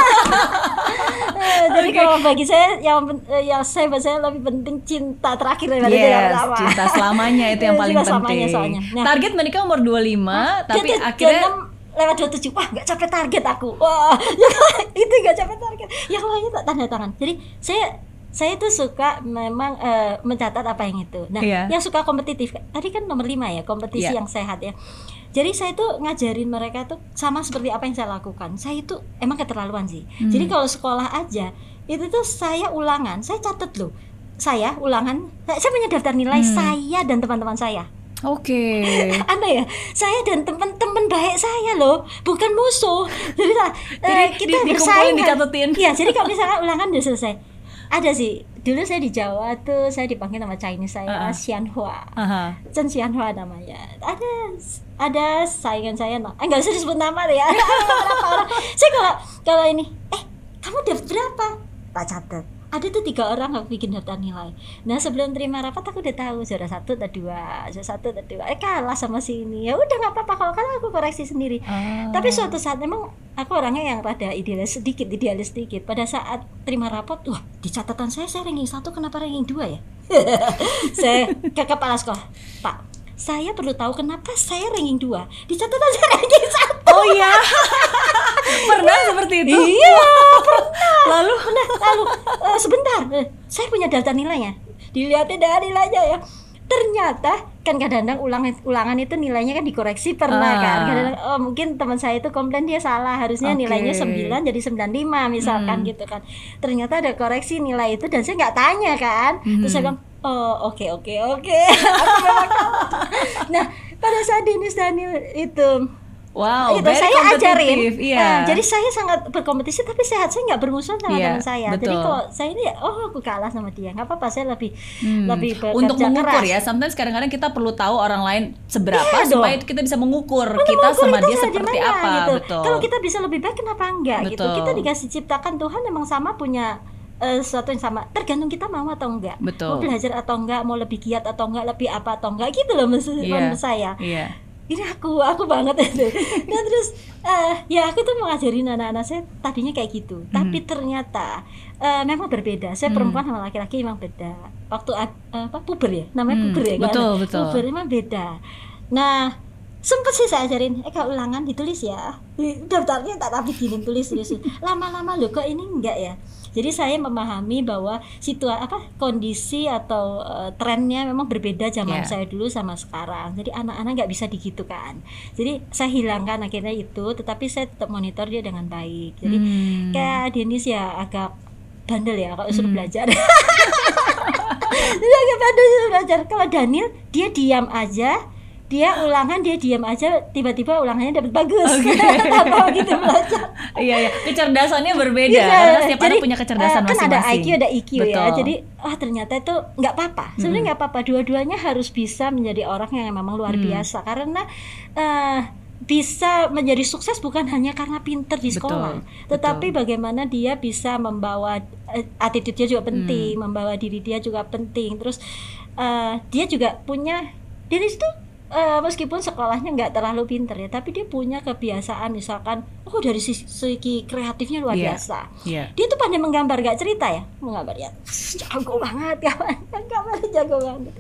Eh, 1.39 1.67
Jadi 1.71 1.91
kalau 1.95 2.19
bagi 2.19 2.43
saya 2.43 2.77
yang 2.79 2.99
eh, 3.25 3.47
yang 3.47 3.63
saya 3.63 3.87
buat 3.87 4.03
saya 4.03 4.19
lebih 4.21 4.43
penting 4.43 4.83
cinta 4.83 5.39
terakhir 5.39 5.71
daripada 5.71 5.91
cinta 5.91 6.11
Yes, 6.11 6.27
pertama. 6.29 6.57
cinta 6.57 6.85
selamanya 6.91 7.47
itu 7.49 7.63
yang 7.63 7.75
Iya, 7.75 7.81
paling 7.81 7.97
cinta 7.97 8.15
penting. 8.19 8.39
soalnya. 8.51 8.81
Nah, 8.91 9.05
Target 9.07 9.33
menikah 9.33 9.61
umur 9.63 9.79
25, 9.81 10.67
tapi 10.67 10.79
dia 10.85 10.99
akhirnya 10.99 11.47
26, 11.47 11.99
lewat 11.99 12.15
27 12.19 12.51
wah 12.53 12.67
nggak 12.69 12.85
capek 12.85 13.09
target 13.09 13.45
aku 13.45 13.69
wah 13.75 14.15
itu 15.03 15.15
nggak 15.19 15.37
capek 15.37 15.57
target 15.57 15.89
yang 16.07 16.23
lainnya 16.23 16.51
tak 16.53 16.65
tanda 16.65 16.87
tangan 16.87 17.11
jadi 17.17 17.33
saya 17.59 17.85
saya 18.31 18.55
tuh 18.55 18.69
suka 18.69 19.19
memang 19.21 19.77
eh, 19.77 20.21
mencatat 20.21 20.61
apa 20.63 20.85
yang 20.85 21.01
itu 21.01 21.25
nah 21.29 21.41
Iya. 21.41 21.67
yang 21.67 21.79
suka 21.79 22.03
kompetitif 22.03 22.53
tadi 22.53 22.89
kan 22.89 23.05
nomor 23.05 23.25
5 23.25 23.35
ya 23.51 23.63
kompetisi 23.63 24.05
Iya. 24.07 24.17
yang 24.17 24.27
sehat 24.27 24.61
ya 24.61 24.77
jadi 25.29 25.51
saya 25.51 25.73
tuh 25.73 25.97
ngajarin 25.99 26.47
mereka 26.47 26.85
tuh 26.85 27.01
sama 27.13 27.41
seperti 27.41 27.69
apa 27.69 27.85
yang 27.85 27.95
saya 27.95 28.09
lakukan 28.11 28.55
saya 28.55 28.77
itu 28.77 28.95
emang 29.19 29.37
keterlaluan 29.37 29.85
sih 29.85 30.05
Hmm. 30.15 30.29
jadi 30.29 30.45
kalau 30.47 30.67
sekolah 30.67 31.09
aja 31.11 31.53
itu 31.85 32.05
tuh 32.07 32.21
saya 32.21 32.69
ulangan 32.71 33.21
saya 33.21 33.39
catat 33.39 33.73
loh 33.77 33.93
saya 34.37 34.77
ulangan 34.77 35.25
saya 35.47 35.71
punya 35.71 35.89
daftar 35.89 36.13
nilai 36.13 36.39
Hmm. 36.39 36.53
saya 36.55 37.01
dan 37.03 37.19
teman-teman 37.19 37.55
saya 37.55 37.89
Oke. 38.21 38.83
aneh 39.33 39.53
ya 39.55 39.65
saya 39.93 40.21
dan 40.23 40.43
teman-teman 40.43 41.07
baik 41.07 41.35
saya 41.35 41.75
loh 41.75 42.03
bukan 42.23 42.51
musuh 42.51 43.07
jadi 43.39 43.53
Jadi 43.97 44.05
eh, 44.05 44.29
kita 44.35 44.49
di- 44.59 44.69
dikumpulin, 44.69 44.75
bersaing 44.75 45.15
dicatetin. 45.17 45.69
iya 45.77 45.91
jadi 45.93 46.11
kalau 46.11 46.27
misalnya 46.27 46.59
ulangan 46.61 46.87
udah 46.89 47.05
selesai 47.05 47.33
ada 47.89 48.11
sih. 48.13 48.45
Dulu 48.59 48.85
saya 48.85 49.01
di 49.01 49.09
Jawa 49.09 49.57
tuh 49.65 49.89
saya 49.89 50.05
dipanggil 50.05 50.45
nama 50.45 50.53
Chinese 50.61 50.93
saya 51.01 51.09
Uh-uh. 51.09 51.33
Xianhua. 51.33 52.05
Aha. 52.13 52.53
Chen 52.69 52.85
Xianhua 52.85 53.33
namanya. 53.33 53.81
Ada 54.03 54.33
ada 54.99 55.27
saingan 55.49 55.97
saya 55.97 56.21
nah, 56.21 56.35
eh, 56.37 56.45
nggak 56.45 56.61
usah 56.61 56.75
disebut 56.75 56.99
nama 57.01 57.25
deh 57.25 57.39
ya. 57.39 57.49
Saya 58.79 58.91
kalau 58.93 59.13
kalau 59.47 59.65
ini 59.71 59.89
eh 60.13 60.23
kamu 60.61 60.79
dapat 60.85 61.05
berapa? 61.07 61.47
Tak 61.95 62.05
catat 62.11 62.58
ada 62.69 62.87
tuh 62.93 63.01
tiga 63.01 63.25
orang 63.33 63.57
aku 63.57 63.73
bikin 63.73 63.97
daftar 63.97 64.21
nilai. 64.21 64.53
Nah 64.85 65.01
sebelum 65.01 65.33
terima 65.33 65.65
rapat 65.65 65.81
aku 65.81 66.05
udah 66.05 66.13
tahu 66.13 66.45
juara 66.45 66.69
satu 66.69 67.01
atau 67.01 67.09
dua 67.09 67.65
juara 67.73 67.87
satu 67.87 68.13
atau 68.13 68.25
dua. 68.29 68.45
Eh 68.53 68.61
kalah 68.61 68.93
sama 68.93 69.25
si 69.25 69.45
ini 69.45 69.69
ya 69.69 69.75
udah 69.77 69.97
nggak 69.97 70.13
apa-apa. 70.13 70.35
Kalau 70.37 70.53
kalah 70.53 70.77
aku 70.77 70.89
koreksi 70.93 71.25
sendiri. 71.25 71.61
Ah. 71.65 72.13
tapi 72.13 72.29
suatu 72.29 72.61
saat 72.61 72.77
memang 72.77 73.09
aku 73.37 73.53
orangnya 73.57 73.85
yang 73.97 74.01
rada 74.05 74.33
idealis 74.33 74.77
sedikit 74.77 75.09
idealis 75.09 75.57
sedikit. 75.57 75.89
Pada 75.89 76.05
saat 76.05 76.45
terima 76.69 76.93
rapot 76.93 77.21
wah 77.33 77.41
di 77.65 77.73
catatan 77.73 78.13
saya 78.13 78.29
saya 78.29 78.45
ranking 78.45 78.69
satu 78.69 78.93
kenapa 78.93 79.21
ranking 79.21 79.49
dua 79.49 79.79
ya? 79.79 79.81
Saya 80.97 81.37
ke 81.37 81.65
kepala 81.69 82.01
sekolah 82.01 82.33
pak 82.65 82.89
saya 83.19 83.51
perlu 83.51 83.75
tahu 83.75 83.93
kenapa 83.99 84.31
saya 84.39 84.71
ranking 84.71 84.97
dua. 84.97 85.27
Di 85.51 85.59
catatan 85.59 85.91
saya 85.91 86.09
ranking 86.17 86.47
satu 86.55 86.88
Oh 86.99 87.07
iya. 87.09 87.31
Pernah 88.69 88.97
seperti 89.07 89.35
itu? 89.43 89.55
iya 89.55 89.93
pernah 90.41 90.67
Lalu 91.09 91.35
Nah, 91.49 91.67
lalu 91.81 92.03
eh, 92.45 92.59
sebentar, 92.59 93.01
eh, 93.13 93.27
saya 93.47 93.67
punya 93.67 93.87
daftar 93.87 94.13
nilainya. 94.13 94.53
Dilihatin 94.91 95.39
dari 95.39 95.69
nilainya 95.69 96.03
ya. 96.07 96.19
Ternyata 96.65 97.33
kan 97.63 97.77
kadang-kadang 97.77 98.17
ulangan 98.19 98.53
ulangan 98.63 98.97
itu 98.97 99.15
nilainya 99.15 99.53
kan 99.53 99.65
dikoreksi 99.65 100.13
pernah 100.15 100.53
Ah. 100.53 100.59
kan. 100.59 100.79
Kadang 100.87 101.07
oh, 101.23 101.39
mungkin 101.39 101.77
teman 101.77 101.97
saya 101.97 102.17
itu 102.17 102.29
komplain 102.29 102.65
dia 102.65 102.77
salah, 102.79 103.17
harusnya 103.17 103.53
Oke. 103.53 103.61
nilainya 103.63 103.93
9 103.95 104.45
jadi 104.45 104.61
95 104.61 104.89
misalkan 105.29 105.81
Hmm. 105.81 105.87
gitu 105.87 106.05
kan. 106.05 106.21
Ternyata 106.59 107.01
ada 107.01 107.13
koreksi 107.15 107.57
nilai 107.59 107.95
itu 107.95 108.05
dan 108.07 108.21
saya 108.21 108.37
nggak 108.39 108.55
tanya 108.55 108.93
kan. 108.97 109.33
Terus 109.41 109.71
saya 109.71 109.81
Mhm. 109.81 109.87
bilang, 109.87 109.99
"Oh, 110.23 110.69
oke 110.69 110.85
oke 110.91 111.15
oke." 111.31 111.61
Aku 112.01 112.17
memang 112.23 112.49
kalah. 112.51 113.05
Nah, 113.49 113.65
pada 113.95 114.19
saat 114.23 114.45
Denis 114.45 114.73
Daniel 114.75 115.13
itu 115.31 115.69
wow, 116.39 116.71
itu 116.71 116.79
Oh, 116.79 116.87
very 116.87 117.03
saya 117.03 117.19
ajarin 117.29 117.67
kompetitif, 117.75 117.95
Iya. 117.99 118.17
Nah, 118.17 118.39
jadi 118.47 118.63
saya 118.63 118.89
sangat 118.89 119.19
berkompetisi 119.27 119.81
tapi 119.83 120.03
sehat 120.03 120.29
saya 120.29 120.43
nggak 120.47 120.61
bermusuhan 120.61 120.97
sama 120.97 121.13
Iya, 121.13 121.27
teman 121.29 121.43
saya 121.43 121.69
jadi 121.75 121.83
betul. 121.91 121.99
kalau 122.01 122.21
saya 122.31 122.49
ini 122.49 122.63
oh 122.79 122.97
aku 123.05 123.19
kalah 123.19 123.51
sama 123.51 123.69
dia 123.71 123.91
nggak 123.91 124.07
apa-apa 124.07 124.27
saya 124.29 124.47
lebih 124.49 124.71
Hmm. 124.99 125.27
lebih 125.27 125.51
Untuk 125.73 125.99
mengukur 125.99 126.31
keras. 126.39 126.47
ya, 126.47 126.59
sometimes 126.61 126.95
kadang-kadang 126.95 127.27
kita 127.29 127.51
perlu 127.51 127.73
tahu 127.73 127.95
orang 127.97 128.23
lain 128.23 128.43
seberapa 128.65 129.03
Iya 129.03 129.27
dong. 129.27 129.43
supaya 129.43 129.55
kita 129.59 129.81
bisa 129.81 129.97
mengukur 129.97 130.47
Untuk 130.49 130.63
kita 130.65 130.89
mengukur 130.89 131.03
sama 131.05 131.19
dia 131.21 131.37
seperti 131.37 131.77
mana, 131.77 131.91
apa, 131.91 132.09
gitu. 132.09 132.33
betul. 132.37 132.63
kalau 132.63 132.79
kita 132.79 132.97
bisa 132.99 133.19
lebih 133.19 133.39
baik 133.41 133.57
kenapa 133.57 133.85
enggak 133.89 134.21
gitu 134.29 134.39
Betul. 134.41 134.57
kita 134.57 134.71
dikasih 134.73 135.07
ciptakan 135.11 135.55
Tuhan 135.57 135.81
memang 135.83 136.05
sama 136.05 136.31
punya 136.33 136.79
eh, 137.17 137.41
sesuatu 137.41 137.69
yang 137.69 137.83
sama 137.83 138.07
tergantung 138.09 138.47
kita 138.47 138.67
mau 138.67 138.87
atau 138.89 139.11
enggak 139.11 139.35
Betul. 139.39 139.75
mau 139.75 139.83
belajar 139.83 140.13
atau 140.15 140.35
enggak 140.37 140.61
mau 140.63 140.75
lebih 140.75 140.99
giat 140.99 141.25
atau 141.25 141.45
enggak 141.47 141.67
lebih 141.67 141.89
apa 141.89 142.15
atau 142.15 142.31
enggak 142.31 142.53
gitu 142.53 142.73
loh 142.73 142.87
maksud 142.87 143.17
Iya. 143.17 143.27
menurut 143.29 143.59
saya 143.59 143.91
Iya. 143.99 144.31
Ini 144.69 144.83
aku 144.85 145.19
aku 145.19 145.45
banget. 145.45 145.75
Itu 145.81 146.07
nah 146.51 146.61
terus 146.61 146.87
eh, 147.21 147.55
ya 147.69 147.89
aku 147.89 148.05
tuh 148.05 148.15
mau 148.17 148.29
ngajarin 148.29 148.69
anak-anak 148.69 149.05
saya 149.05 149.21
tadinya 149.41 149.73
kayak 149.73 149.91
gitu. 149.91 150.23
Hmm. 150.23 150.33
tapi 150.33 150.63
ternyata 150.63 151.43
eh, 151.81 152.03
memang 152.05 152.29
berbeda. 152.29 152.77
Saya 152.77 152.93
perempuan 152.93 153.25
sama 153.25 153.45
laki-laki 153.45 153.81
memang 153.81 153.97
beda. 153.97 154.33
Waktu 154.69 154.91
eh, 154.97 155.11
apa 155.33 155.59
puber 155.65 155.91
ya? 155.91 156.05
Namanya 156.13 156.37
Hmm, 156.37 156.45
puber 156.53 156.65
ya 156.65 156.77
kan? 156.77 156.85
betul, 156.89 157.11
betul. 157.21 157.43
puber 157.49 157.65
memang 157.65 157.87
beda. 157.89 158.27
Nah 158.93 159.33
sempet 159.79 160.13
sih 160.13 160.27
saya 160.27 160.45
ajarin 160.45 160.83
eh 160.85 160.93
kalau 160.93 161.17
ulangan 161.17 161.43
ditulis 161.43 161.81
ya. 161.81 162.21
Daftarnya 162.69 163.17
tak 163.17 163.31
tapi 163.33 163.51
gini 163.51 163.81
tulis 163.81 164.13
tulis. 164.13 164.29
Lama-lama 164.67 165.17
loh 165.17 165.33
kok 165.33 165.45
ini 165.45 165.65
enggak 165.65 165.97
ya 165.97 166.15
jadi 166.59 166.71
saya 166.71 166.99
memahami 166.99 167.63
bahwa 167.63 168.03
situasi 168.19 168.59
apa 168.59 168.79
kondisi 168.97 169.65
atau 169.65 170.19
eh, 170.21 170.51
trennya 170.55 171.07
memang 171.07 171.25
berbeda 171.25 171.71
zaman 171.71 172.03
Ya. 172.03 172.07
saya 172.09 172.25
dulu 172.25 172.47
sama 172.49 172.75
sekarang 172.75 173.33
jadi 173.35 173.55
anak-anak 173.55 173.93
nggak 173.97 174.11
bisa 174.11 174.27
digitukan 174.27 174.99
jadi 175.33 175.63
saya 175.71 175.87
hilangkan 175.89 176.43
akhirnya 176.43 176.75
itu 176.75 177.15
tetapi 177.15 177.47
saya 177.47 177.67
tetap 177.67 177.87
monitor 177.87 178.27
dia 178.27 178.41
dengan 178.41 178.67
baik 178.67 179.15
jadi 179.17 179.37
Hmm. 179.39 179.91
kayak 179.91 180.35
Denis 180.35 180.65
ya 180.65 180.99
agak 180.99 181.31
bandel 181.85 182.19
ya 182.19 182.35
kalau 182.35 182.51
suruh 182.51 182.67
Hmm. 182.67 182.75
belajar 182.75 183.07
dia 185.01 185.17
agak 185.17 185.39
bandel 185.39 185.67
suruh 185.67 185.91
belajar 185.91 186.19
kalau 186.27 186.47
Daniel 186.47 186.89
dia 187.09 187.29
diam 187.29 187.67
aja 187.69 188.27
dia 188.69 189.01
ulangan 189.01 189.41
dia 189.41 189.57
diam 189.57 189.81
aja 189.81 190.29
tiba-tiba 190.29 190.77
ulangannya 190.79 191.17
dapat 191.17 191.33
bagus. 191.33 191.73
Tanpa 191.81 192.57
begitu 192.69 192.93
belajar. 192.93 193.43
Iya, 193.75 193.97
iya. 193.99 194.11
Kecerdasannya 194.29 194.93
berbeda. 194.93 195.33
Iya, 195.33 195.49
karena 195.49 195.81
setiap 195.81 195.99
jadi, 195.99 196.09
anak 196.11 196.21
punya 196.21 196.37
kecerdasan 196.37 196.69
eh, 196.69 196.85
kan 196.85 196.85
masing-masing. 196.93 197.49
ada 197.57 197.69
IQ 197.73 197.89
ada 197.89 198.05
ya. 198.05 198.05
Betul. 198.05 198.29
jadi 198.37 198.55
ah 198.79 198.95
ternyata 198.95 199.33
itu 199.35 199.55
nggak 199.75 199.93
apa-apa. 199.95 200.27
Sebenarnya 200.37 200.65
nggak 200.69 200.79
apa-apa. 200.79 200.99
Dua-duanya 201.01 201.57
harus 201.57 201.89
bisa 201.89 202.29
menjadi 202.29 202.63
orang 202.65 202.93
yang 202.93 203.09
memang 203.11 203.35
luar 203.35 203.57
Hmm. 203.57 203.65
biasa. 203.65 204.05
Karena 204.05 204.45
eh, 204.93 205.41
bisa 205.79 206.33
menjadi 206.49 206.83
sukses 206.83 207.17
bukan 207.19 207.49
hanya 207.49 207.73
karena 207.73 208.03
pinter 208.03 208.37
di 208.37 208.51
Betul, 208.51 208.69
sekolah. 208.69 208.93
Betul. 208.99 209.31
tetapi 209.31 209.67
bagaimana 209.71 210.27
dia 210.27 210.55
bisa 210.55 210.99
membawa 210.99 211.63
eh, 211.89 212.05
attitude-nya 212.19 212.69
juga 212.69 212.83
penting 212.85 213.33
Hmm. 213.33 213.49
membawa 213.49 213.73
diri 213.75 213.99
dia 213.99 214.19
juga 214.19 214.45
penting. 214.45 215.01
Terus 215.01 215.17
eh, 215.73 216.15
dia 216.29 216.45
juga 216.45 216.77
punya 216.79 217.33
Dennis 217.67 217.97
tuh 217.97 218.28
eh, 218.49 218.79
meskipun 218.79 219.19
sekolahnya 219.19 219.71
nggak 219.71 219.93
terlalu 219.93 220.25
pinter 220.27 220.57
ya 220.57 220.69
tapi 220.69 220.91
dia 220.91 221.05
punya 221.05 221.39
kebiasaan 221.39 222.11
misalkan 222.11 222.61
oh 222.85 222.99
dari 222.99 223.19
sisi, 223.19 223.45
segi 223.45 224.03
kreatifnya 224.03 224.59
luar 224.59 224.73
Iya. 224.73 224.93
biasa 224.93 225.19
Iya. 225.45 225.65
dia 225.71 225.85
tuh 225.85 225.97
pandai 225.97 226.17
menggambar 226.17 226.57
gak 226.59 226.77
cerita 226.77 227.07
ya 227.09 227.23
menggambar 227.39 227.75
ya 227.75 227.91
jago 228.35 228.77
banget 228.77 229.17
kawan 229.23 229.57
gambarnya 229.85 230.29
jago 230.39 230.57
banget 230.59 230.93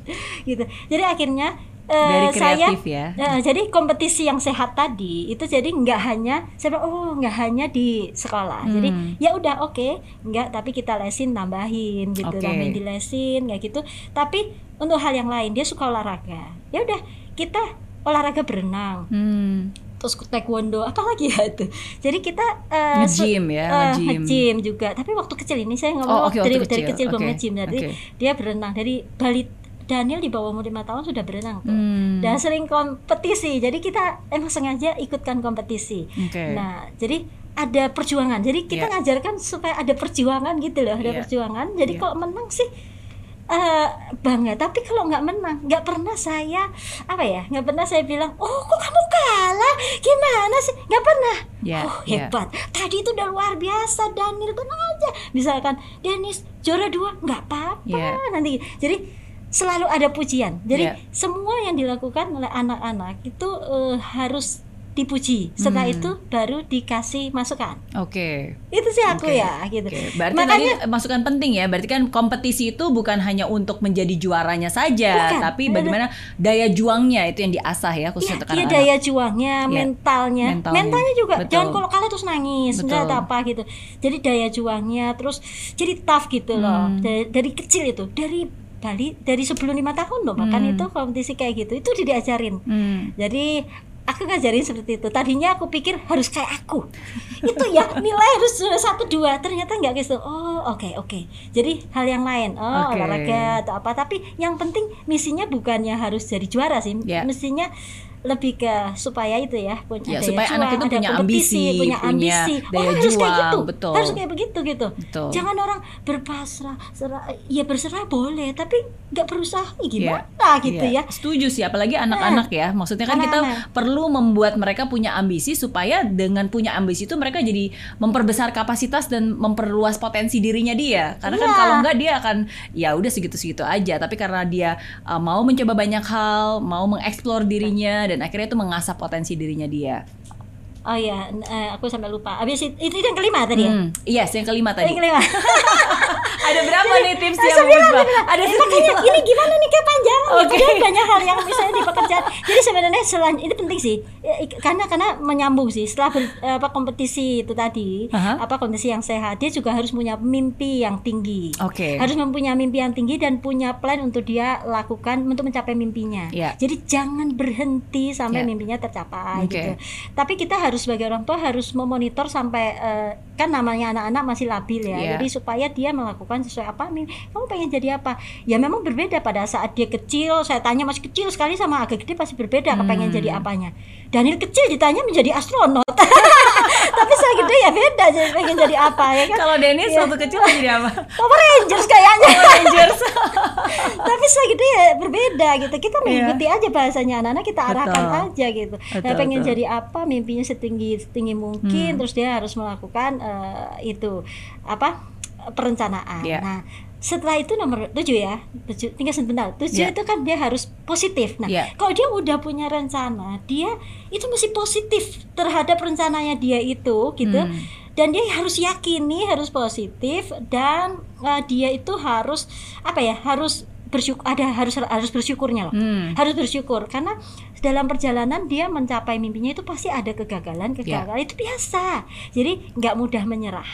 gitu 0.44 0.60
jadi 0.86 1.04
akhirnya 1.08 1.56
eh, 1.86 1.96
Very 2.20 2.36
saya 2.36 2.68
ya. 2.76 3.06
eh, 3.10 3.38
jadi 3.40 3.60
kompetisi 3.68 4.22
yang 4.22 4.36
sehat 4.38 4.72
tadi 4.74 5.26
itu 5.26 5.40
jadi 5.42 5.64
nggak 5.64 6.00
hanya 6.02 6.44
saya 6.54 6.76
bilang, 6.76 6.84
oh 6.84 7.16
nggak 7.16 7.32
hanya 7.34 7.64
di 7.66 8.12
sekolah 8.12 8.68
jadi 8.68 8.88
Hmm. 8.88 9.16
ya 9.16 9.32
udah 9.32 9.64
oke 9.64 9.96
nggak 10.22 10.52
tapi 10.52 10.70
kita 10.70 10.96
lesin 10.96 11.32
tambahin 11.32 12.12
gitu 12.12 12.28
Oke. 12.28 12.44
nambahin 12.44 12.72
di 12.72 12.82
lesin 12.82 13.40
kayak 13.42 13.62
gitu 13.62 13.80
tapi 14.12 14.52
untuk 14.76 14.94
hal 14.96 15.10
yang 15.12 15.26
lain 15.26 15.50
dia 15.50 15.64
suka 15.64 15.88
olahraga 15.88 16.52
ya 16.68 16.84
udah 16.84 17.00
kita 17.38 17.62
olahraga 18.00 18.42
berenang 18.42 19.06
Hmm. 19.06 19.70
terus 19.96 20.14
taekwondo 20.24 20.80
apalagi 20.80 21.26
ya 21.28 21.42
itu 21.44 21.66
jadi 22.00 22.18
kita 22.20 22.46
eh, 22.68 23.02
su- 23.04 23.22
Nge-gym 23.24 23.46
ya, 23.48 23.66
eh, 23.66 23.74
nge-gym. 23.92 24.20
nge-gym 24.20 24.56
juga 24.64 24.88
tapi 24.92 25.10
waktu 25.12 25.34
kecil 25.36 25.58
ini 25.58 25.74
saya 25.74 25.94
ngomong 25.94 26.06
Oh, 26.08 26.26
oke, 26.28 26.34
dari 26.36 26.54
waktu 26.56 26.66
dari 26.68 26.82
kecil. 26.84 26.88
kecil 26.88 27.06
belum 27.08 27.22
nge-gym 27.24 27.54
jadi 27.56 27.78
oke. 27.80 27.90
dia 28.16 28.30
berenang 28.32 28.72
dari 28.72 28.94
balik 29.14 29.48
Daniel 29.84 30.18
di 30.18 30.28
bawah 30.28 30.52
umur 30.52 30.62
lima 30.62 30.82
tahun 30.82 31.00
sudah 31.02 31.22
berenang 31.22 31.58
tuh 31.60 31.70
Hmm. 31.70 32.20
dan 32.20 32.36
sering 32.36 32.66
kompetisi 32.66 33.56
jadi 33.56 33.78
kita 33.78 34.02
emang 34.28 34.48
sengaja 34.48 34.94
ikutkan 34.96 35.38
kompetisi 35.38 36.04
Oke. 36.06 36.52
nah 36.52 36.86
jadi 36.94 37.24
ada 37.54 37.90
perjuangan 37.90 38.38
jadi 38.38 38.60
kita 38.62 38.86
Iya. 38.86 38.92
ngajarkan 38.94 39.34
supaya 39.36 39.74
ada 39.74 39.90
perjuangan 39.92 40.54
gitu 40.58 40.78
loh 40.80 40.94
ada 40.94 41.10
Iya. 41.10 41.18
perjuangan 41.18 41.66
jadi 41.74 41.90
Iya. 41.90 42.00
kalau 42.00 42.14
menang 42.16 42.46
sih 42.48 42.68
eh 43.48 43.88
bangga. 44.20 44.52
Tapi 44.54 44.84
kalau 44.84 45.08
nggak 45.08 45.24
menang 45.24 45.56
nggak 45.64 45.80
pernah 45.80 46.12
saya 46.12 46.68
apa 47.08 47.24
ya 47.24 47.48
nggak 47.48 47.64
pernah 47.64 47.84
saya 47.88 48.04
bilang 48.04 48.36
oh 48.36 48.60
kok 48.62 48.80
kamu 48.80 49.02
kalah? 49.08 49.74
Gimana 49.98 50.56
sih? 50.60 50.74
Nggak 50.84 51.04
pernah. 51.04 51.36
Ya, 51.64 51.78
oh 51.84 51.98
ya. 52.04 52.28
hebat. 52.28 52.48
Tadi 52.70 53.02
itu 53.02 53.10
udah 53.10 53.28
luar 53.28 53.52
biasa 53.56 54.12
Daniel. 54.12 54.52
Tenang 54.52 54.80
aja. 54.94 55.10
Misalkan 55.32 55.74
Dennis 56.00 56.44
juara 56.60 56.86
dua. 56.86 57.16
Nggak 57.18 57.40
apa-apa 57.48 57.88
Ya. 57.88 58.14
nanti. 58.30 58.60
Jadi 58.78 58.96
selalu 59.48 59.88
ada 59.88 60.12
pujian. 60.12 60.60
Jadi 60.68 60.84
Ya. 60.84 60.94
semua 61.08 61.56
yang 61.64 61.74
dilakukan 61.74 62.28
oleh 62.30 62.48
anak-anak 62.48 63.24
itu 63.24 63.48
eh, 63.48 63.96
harus 63.96 64.60
dipuji 64.98 65.54
setelah 65.54 65.86
Hmm. 65.86 65.94
itu 65.94 66.10
baru 66.26 66.58
dikasih 66.62 67.30
masukan 67.30 67.78
Oke. 67.94 68.58
itu 68.68 68.88
sih 68.88 69.00
aku 69.02 69.24
Oke. 69.24 69.38
ya 69.38 69.62
gitu 69.64 69.86
Oke, 69.86 70.02
berarti 70.12 70.34
makanya 70.34 70.72
tadi 70.76 70.90
masukan 70.90 71.20
penting 71.22 71.50
ya. 71.54 71.64
Berarti 71.64 71.86
kan 71.86 72.02
kompetisi 72.08 72.70
itu 72.70 72.84
bukan 72.88 73.18
hanya 73.18 73.46
untuk 73.46 73.78
menjadi 73.78 74.10
juaranya 74.12 74.68
saja, 74.68 75.30
Bukan. 75.30 75.40
tapi 75.40 75.62
bagaimana 75.68 76.06
daya 76.34 76.66
juangnya 76.68 77.24
itu 77.26 77.40
yang 77.40 77.52
diasah 77.52 77.94
ya 77.94 78.08
khususnya 78.10 78.40
dia 78.40 78.46
anak-anak. 78.48 78.70
daya 78.70 78.94
juangnya, 78.98 79.56
Iya. 79.60 79.70
mentalnya, 79.70 80.46
Mentalnya. 80.50 80.76
mentalnya 80.80 81.12
juga. 81.14 81.34
Betul. 81.38 81.50
Jangan 81.50 81.68
kalau 81.70 81.88
kalah 81.88 82.08
terus 82.08 82.24
nangis, 82.24 82.74
Betul. 82.74 82.88
enggak 82.90 83.20
apa 83.20 83.36
gitu. 83.44 83.62
Jadi 83.98 84.16
daya 84.18 84.46
juangnya, 84.48 85.06
terus 85.14 85.36
jadi 85.74 85.92
tough 86.00 86.26
gitu 86.28 86.52
loh. 86.54 86.88
Hmm. 86.88 86.98
Dari, 86.98 87.22
dari 87.28 87.50
kecil 87.52 87.86
itu, 87.86 88.10
dari 88.10 88.48
Bali, 88.78 89.10
dari 89.18 89.42
sebelum 89.42 89.74
lima 89.74 89.90
tahun 89.90 90.22
loh, 90.22 90.34
bahkan 90.34 90.60
Hmm. 90.60 90.72
itu 90.72 90.84
kompetisi 90.88 91.34
kayak 91.34 91.54
gitu, 91.60 91.72
itu 91.76 91.90
diajarin. 92.00 92.58
Hmm. 92.60 93.10
Jadi 93.14 93.66
aku 94.08 94.24
ngajarin 94.24 94.64
seperti 94.64 94.96
itu. 94.96 95.08
Tadinya 95.12 95.54
aku 95.54 95.68
pikir 95.68 96.00
harus 96.08 96.32
kayak 96.32 96.64
aku. 96.64 96.88
itu 97.38 97.64
ya 97.70 97.86
nilai 98.00 98.28
harus 98.40 98.54
satu 98.80 99.04
dua. 99.06 99.36
Ternyata 99.44 99.76
nggak 99.76 99.92
gitu. 100.00 100.16
Oh 100.16 100.64
oke 100.64 100.96
oke. 100.96 101.28
Jadi 101.52 101.84
hal 101.92 102.08
yang 102.08 102.24
lain. 102.24 102.56
Oh 102.56 102.88
Oke. 102.88 102.96
olahraga 102.96 103.62
atau 103.62 103.76
apa. 103.76 103.92
Tapi 103.92 104.24
yang 104.40 104.56
penting 104.56 104.88
misinya 105.04 105.44
bukannya 105.44 105.94
harus 105.94 106.24
jadi 106.24 106.48
juara 106.48 106.80
sih. 106.80 106.96
Ya. 107.04 107.22
Mestinya 107.28 107.68
lebih 108.20 108.58
ke 108.58 108.74
supaya 108.94 109.38
itu 109.38 109.54
ya 109.54 109.78
punya 109.84 110.02
Ya, 110.08 110.18
daya 110.18 110.26
supaya 110.26 110.46
juang, 110.46 110.58
anak 110.58 110.68
itu 110.68 110.78
ada 110.80 110.90
punya 110.90 111.10
kompetisi, 111.12 111.22
ambisi, 111.22 111.62
punya 111.78 111.78
punya 111.78 111.98
ambisi. 112.02 112.54
daya 112.58 112.78
Orang 112.78 112.88
harus 112.88 112.98
kayak 112.98 113.14
juang, 113.14 113.38
gitu. 113.38 113.58
betul. 113.64 113.92
Harus 113.94 114.10
kayak 114.10 114.28
begitu 114.28 114.58
gitu. 114.64 114.86
Betul. 114.90 115.28
Jangan 115.30 115.56
orang 115.56 115.80
berpasrah, 116.02 116.76
serah, 116.90 117.22
ya 117.46 117.62
berserah 117.62 118.04
boleh, 118.04 118.50
tapi 118.52 118.76
nggak 119.08 119.24
berusaha 119.24 119.68
Iya. 119.78 119.88
gimana 119.88 120.48
gitu 120.60 120.84
Iya, 120.84 120.96
ya. 120.96 121.02
Setuju 121.06 121.46
sih, 121.46 121.62
apalagi 121.62 121.94
anak-anak 121.94 122.48
ya. 122.50 122.72
Maksudnya 122.72 123.06
kan 123.06 123.18
kita 123.18 123.38
Anak-anak. 123.38 123.70
perlu 123.70 124.04
membuat 124.08 124.56
mereka 124.56 124.84
punya 124.84 125.14
ambisi 125.14 125.52
supaya 125.52 126.02
dengan 126.02 126.48
punya 126.48 126.74
ambisi 126.74 127.04
itu 127.04 127.14
mereka 127.14 127.38
jadi 127.38 127.70
memperbesar 127.96 128.50
kapasitas 128.50 129.06
dan 129.06 129.32
memperluas 129.32 129.96
potensi 129.96 130.38
dirinya 130.38 130.72
dia. 130.72 131.14
Karena 131.18 131.36
kan 131.36 131.48
Iya. 131.48 131.56
kalau 131.56 131.74
enggak 131.78 131.96
dia 131.96 132.12
akan 132.16 132.36
ya 132.72 132.88
udah 132.94 133.08
segitu-segitu 133.08 133.62
aja. 133.62 133.96
Tapi 133.96 134.14
karena 134.14 134.42
dia 134.42 134.70
uh, 135.04 135.18
mau 135.18 135.40
mencoba 135.40 135.72
banyak 135.72 136.02
hal, 136.02 136.58
mau 136.58 136.88
mengeksplor 136.88 137.44
dirinya 137.44 138.07
dan 138.08 138.24
akhirnya 138.24 138.48
itu 138.48 138.58
mengasah 138.58 138.96
potensi 138.96 139.36
dirinya 139.36 139.68
dia. 139.68 140.02
Oh 140.88 140.96
iya, 140.96 141.18
eh, 141.28 141.68
aku 141.68 141.84
sampai 141.84 142.08
lupa. 142.08 142.40
Habis 142.40 142.64
itu, 142.64 142.76
itu 142.80 142.96
yang 142.98 143.12
kelima 143.12 143.44
tadi 143.44 143.60
ya. 143.60 143.70
Hmm, 143.70 143.92
yes, 144.02 144.32
yang 144.32 144.42
kelima 144.42 144.72
tadi. 144.72 144.88
Yang 144.88 144.98
kelima. 144.98 145.20
Ada 146.48 146.60
berapa 146.64 146.94
nih 146.98 147.14
tipsnya 147.14 147.44
Eh, 147.44 147.52
sembilan, 147.54 147.80
Puspa? 147.82 148.00
sembilan. 148.00 148.24
Ada 148.26 148.42
Eh, 148.42 148.56
makanya 148.56 148.92
ini 149.02 149.18
gimana 149.20 149.52
nih 149.54 149.68
kayak 149.68 149.86
panjang 149.86 150.22
Oke. 150.38 150.48
gitu 150.48 150.64
kan 150.64 150.76
banyak 150.80 151.04
hal 151.04 151.20
yang 151.22 151.38
misalnya 151.42 151.72
di 151.74 151.82
pekerjaan. 151.84 152.24
Jadi 152.40 152.60
sebenarnya 152.62 153.02
selain 153.04 153.36
itu 153.38 153.54
penting 153.54 153.76
sih 153.78 153.96
Ya, 154.18 154.34
karena 154.58 154.84
karena 154.84 155.16
menyambung 155.18 155.68
sih 155.68 155.84
setelah 155.84 156.08
ber- 156.10 156.28
apa 156.42 156.68
kompetisi 156.68 157.40
itu 157.40 157.52
tadi 157.52 158.08
Aha. 158.10 158.36
apa 158.38 158.56
kompetisi 158.56 158.88
yang 158.88 159.00
sehat 159.00 159.38
dia 159.38 159.48
juga 159.48 159.72
harus 159.72 159.88
punya 159.90 160.16
mimpi 160.16 160.80
yang 160.80 161.00
tinggi. 161.00 161.52
Oke. 161.58 161.96
Harus 161.96 162.12
mempunyai 162.14 162.52
mimpi 162.54 162.78
yang 162.78 162.92
tinggi 162.92 163.16
dan 163.16 163.38
punya 163.38 163.76
plan 163.76 164.00
untuk 164.02 164.24
dia 164.24 164.60
lakukan 164.64 165.20
untuk 165.22 165.44
mencapai 165.44 165.72
mimpinya. 165.74 166.28
Ya. 166.30 166.52
Jadi 166.54 166.80
jangan 166.82 167.32
berhenti 167.32 168.12
sampai 168.12 168.40
Ya. 168.40 168.46
mimpinya 168.46 168.76
tercapai 168.76 169.44
Oke. 169.44 169.50
gitu. 169.50 169.70
Tapi 170.12 170.32
kita 170.34 170.56
harus 170.56 170.77
sebagai 170.78 171.10
orang 171.10 171.26
tua 171.26 171.36
harus 171.36 171.74
memonitor 171.74 172.30
sampai 172.30 172.64
eh, 172.72 173.10
kan 173.34 173.50
namanya 173.50 173.90
anak-anak 173.92 174.22
masih 174.24 174.46
labil 174.46 174.82
ya. 174.82 174.98
Iya. 174.98 175.10
Jadi 175.18 175.26
supaya 175.28 175.66
dia 175.68 175.90
melakukan 175.90 176.42
sesuai 176.42 176.70
apa 176.70 176.88
nih. 176.88 177.06
Kamu 177.30 177.44
pengen 177.46 177.68
jadi 177.68 177.98
apa? 177.98 178.16
Ya 178.46 178.56
memang 178.56 178.82
berbeda 178.82 179.18
pada 179.20 179.42
saat 179.44 179.74
dia 179.74 179.86
kecil. 179.86 180.42
Saya 180.42 180.62
tanya 180.62 180.86
masih 180.86 181.06
kecil 181.10 181.28
sekali 181.28 181.54
sama 181.54 181.82
agak 181.82 182.06
gede 182.06 182.14
pasti 182.14 182.38
berbeda 182.38 182.72
Hmm. 182.72 182.86
kepengen 182.86 183.10
jadi 183.10 183.28
apanya. 183.36 183.74
Daniel 184.08 184.38
kecil 184.38 184.70
ditanya 184.70 185.02
menjadi 185.04 185.36
astronot. 185.36 185.84
Tapi 187.28 187.36
saya 187.36 187.44
gede 187.44 187.56
ya 187.58 187.70
beda 187.70 188.04
jadi 188.08 188.28
pengen 188.32 188.56
jadi 188.58 188.76
apa 188.78 189.04
ya 189.12 189.24
kan? 189.26 189.36
Kalau 189.36 189.56
Dennis 189.56 189.90
Iya. 189.90 190.00
waktu 190.00 190.16
kecil 190.18 190.40
jadi 190.40 190.70
apa? 190.74 190.88
Power 191.10 191.38
Rangers 191.38 191.86
kayaknya. 191.86 192.28
Rangers. 192.38 192.98
Tapi 194.08 194.24
saya 194.26 194.46
gede 194.48 194.66
ya 194.66 194.84
berbeda 194.96 195.48
gitu. 195.58 195.76
Kita 195.78 195.96
mengikuti 196.00 196.44
aja 196.46 196.68
bahasanya 196.68 197.14
anak-anak 197.20 197.44
kita 197.44 197.62
arahkan 197.64 197.92
Iya. 197.92 198.08
Betul. 198.08 198.24
aja 198.24 198.46
gitu. 198.54 198.76
Betul, 198.78 199.02
Nah, 199.04 199.12
pengen 199.14 199.38
betul. 199.38 199.50
jadi 199.50 199.64
apa, 199.68 200.00
mimpinya 200.04 200.40
setinggi 200.42 200.90
setinggi 200.98 201.34
mungkin, 201.34 201.90
Hmm. 201.90 201.98
terus 201.98 202.12
dia 202.12 202.32
harus 202.32 202.54
melakukan 202.54 203.18
eh, 203.18 203.68
itu 203.86 204.24
apa 204.62 205.04
perencanaan. 205.50 206.24
Iya. 206.24 206.38
Nah, 206.40 206.58
setelah 206.98 207.38
itu 207.38 207.54
nomor 207.54 207.86
tujuh 207.94 208.18
ya, 208.18 208.42
tujuh 208.66 208.90
tinggal 208.94 209.14
sebentar. 209.14 209.54
Tujuh 209.54 209.86
Iya. 209.86 209.94
itu 209.94 210.02
kan 210.02 210.26
dia 210.26 210.34
harus 210.34 210.66
positif. 210.82 211.38
Nah, 211.38 211.46
Iya. 211.46 211.70
kalau 211.74 211.94
dia 211.94 212.10
udah 212.10 212.36
punya 212.38 212.66
rencana, 212.66 213.38
dia 213.46 213.70
itu 214.10 214.26
mesti 214.26 214.50
positif 214.50 215.02
terhadap 215.32 215.78
rencananya 215.78 216.34
dia 216.34 216.58
itu 216.58 217.14
gitu. 217.14 217.38
Hmm. 217.38 217.54
Dan 217.94 218.10
dia 218.10 218.22
harus 218.30 218.58
yakini, 218.58 219.26
harus 219.26 219.46
positif 219.48 220.30
dan 220.50 221.02
eh, 221.18 221.42
dia 221.46 221.70
itu 221.70 221.94
harus 221.94 222.46
apa 222.82 222.98
ya? 222.98 223.14
Harus 223.14 223.66
bersyukur 223.88 224.20
ada 224.22 224.52
harus 224.52 224.76
harus 224.76 225.10
bersyukurnya 225.10 225.70
loh. 225.70 225.74
Hmm. 225.74 226.12
Harus 226.14 226.34
bersyukur 226.34 226.86
karena 226.86 227.14
dalam 227.58 227.86
perjalanan 227.86 228.46
dia 228.46 228.66
mencapai 228.66 229.18
mimpinya 229.18 229.50
itu 229.50 229.62
pasti 229.62 229.86
ada 229.88 230.10
kegagalan, 230.12 230.74
Ya. 230.74 231.02
kegagalan 231.02 231.22
itu 231.22 231.34
biasa. 231.34 232.06
Jadi 232.34 232.74
nggak 232.74 232.94
mudah 232.94 233.22
menyerah. 233.22 233.66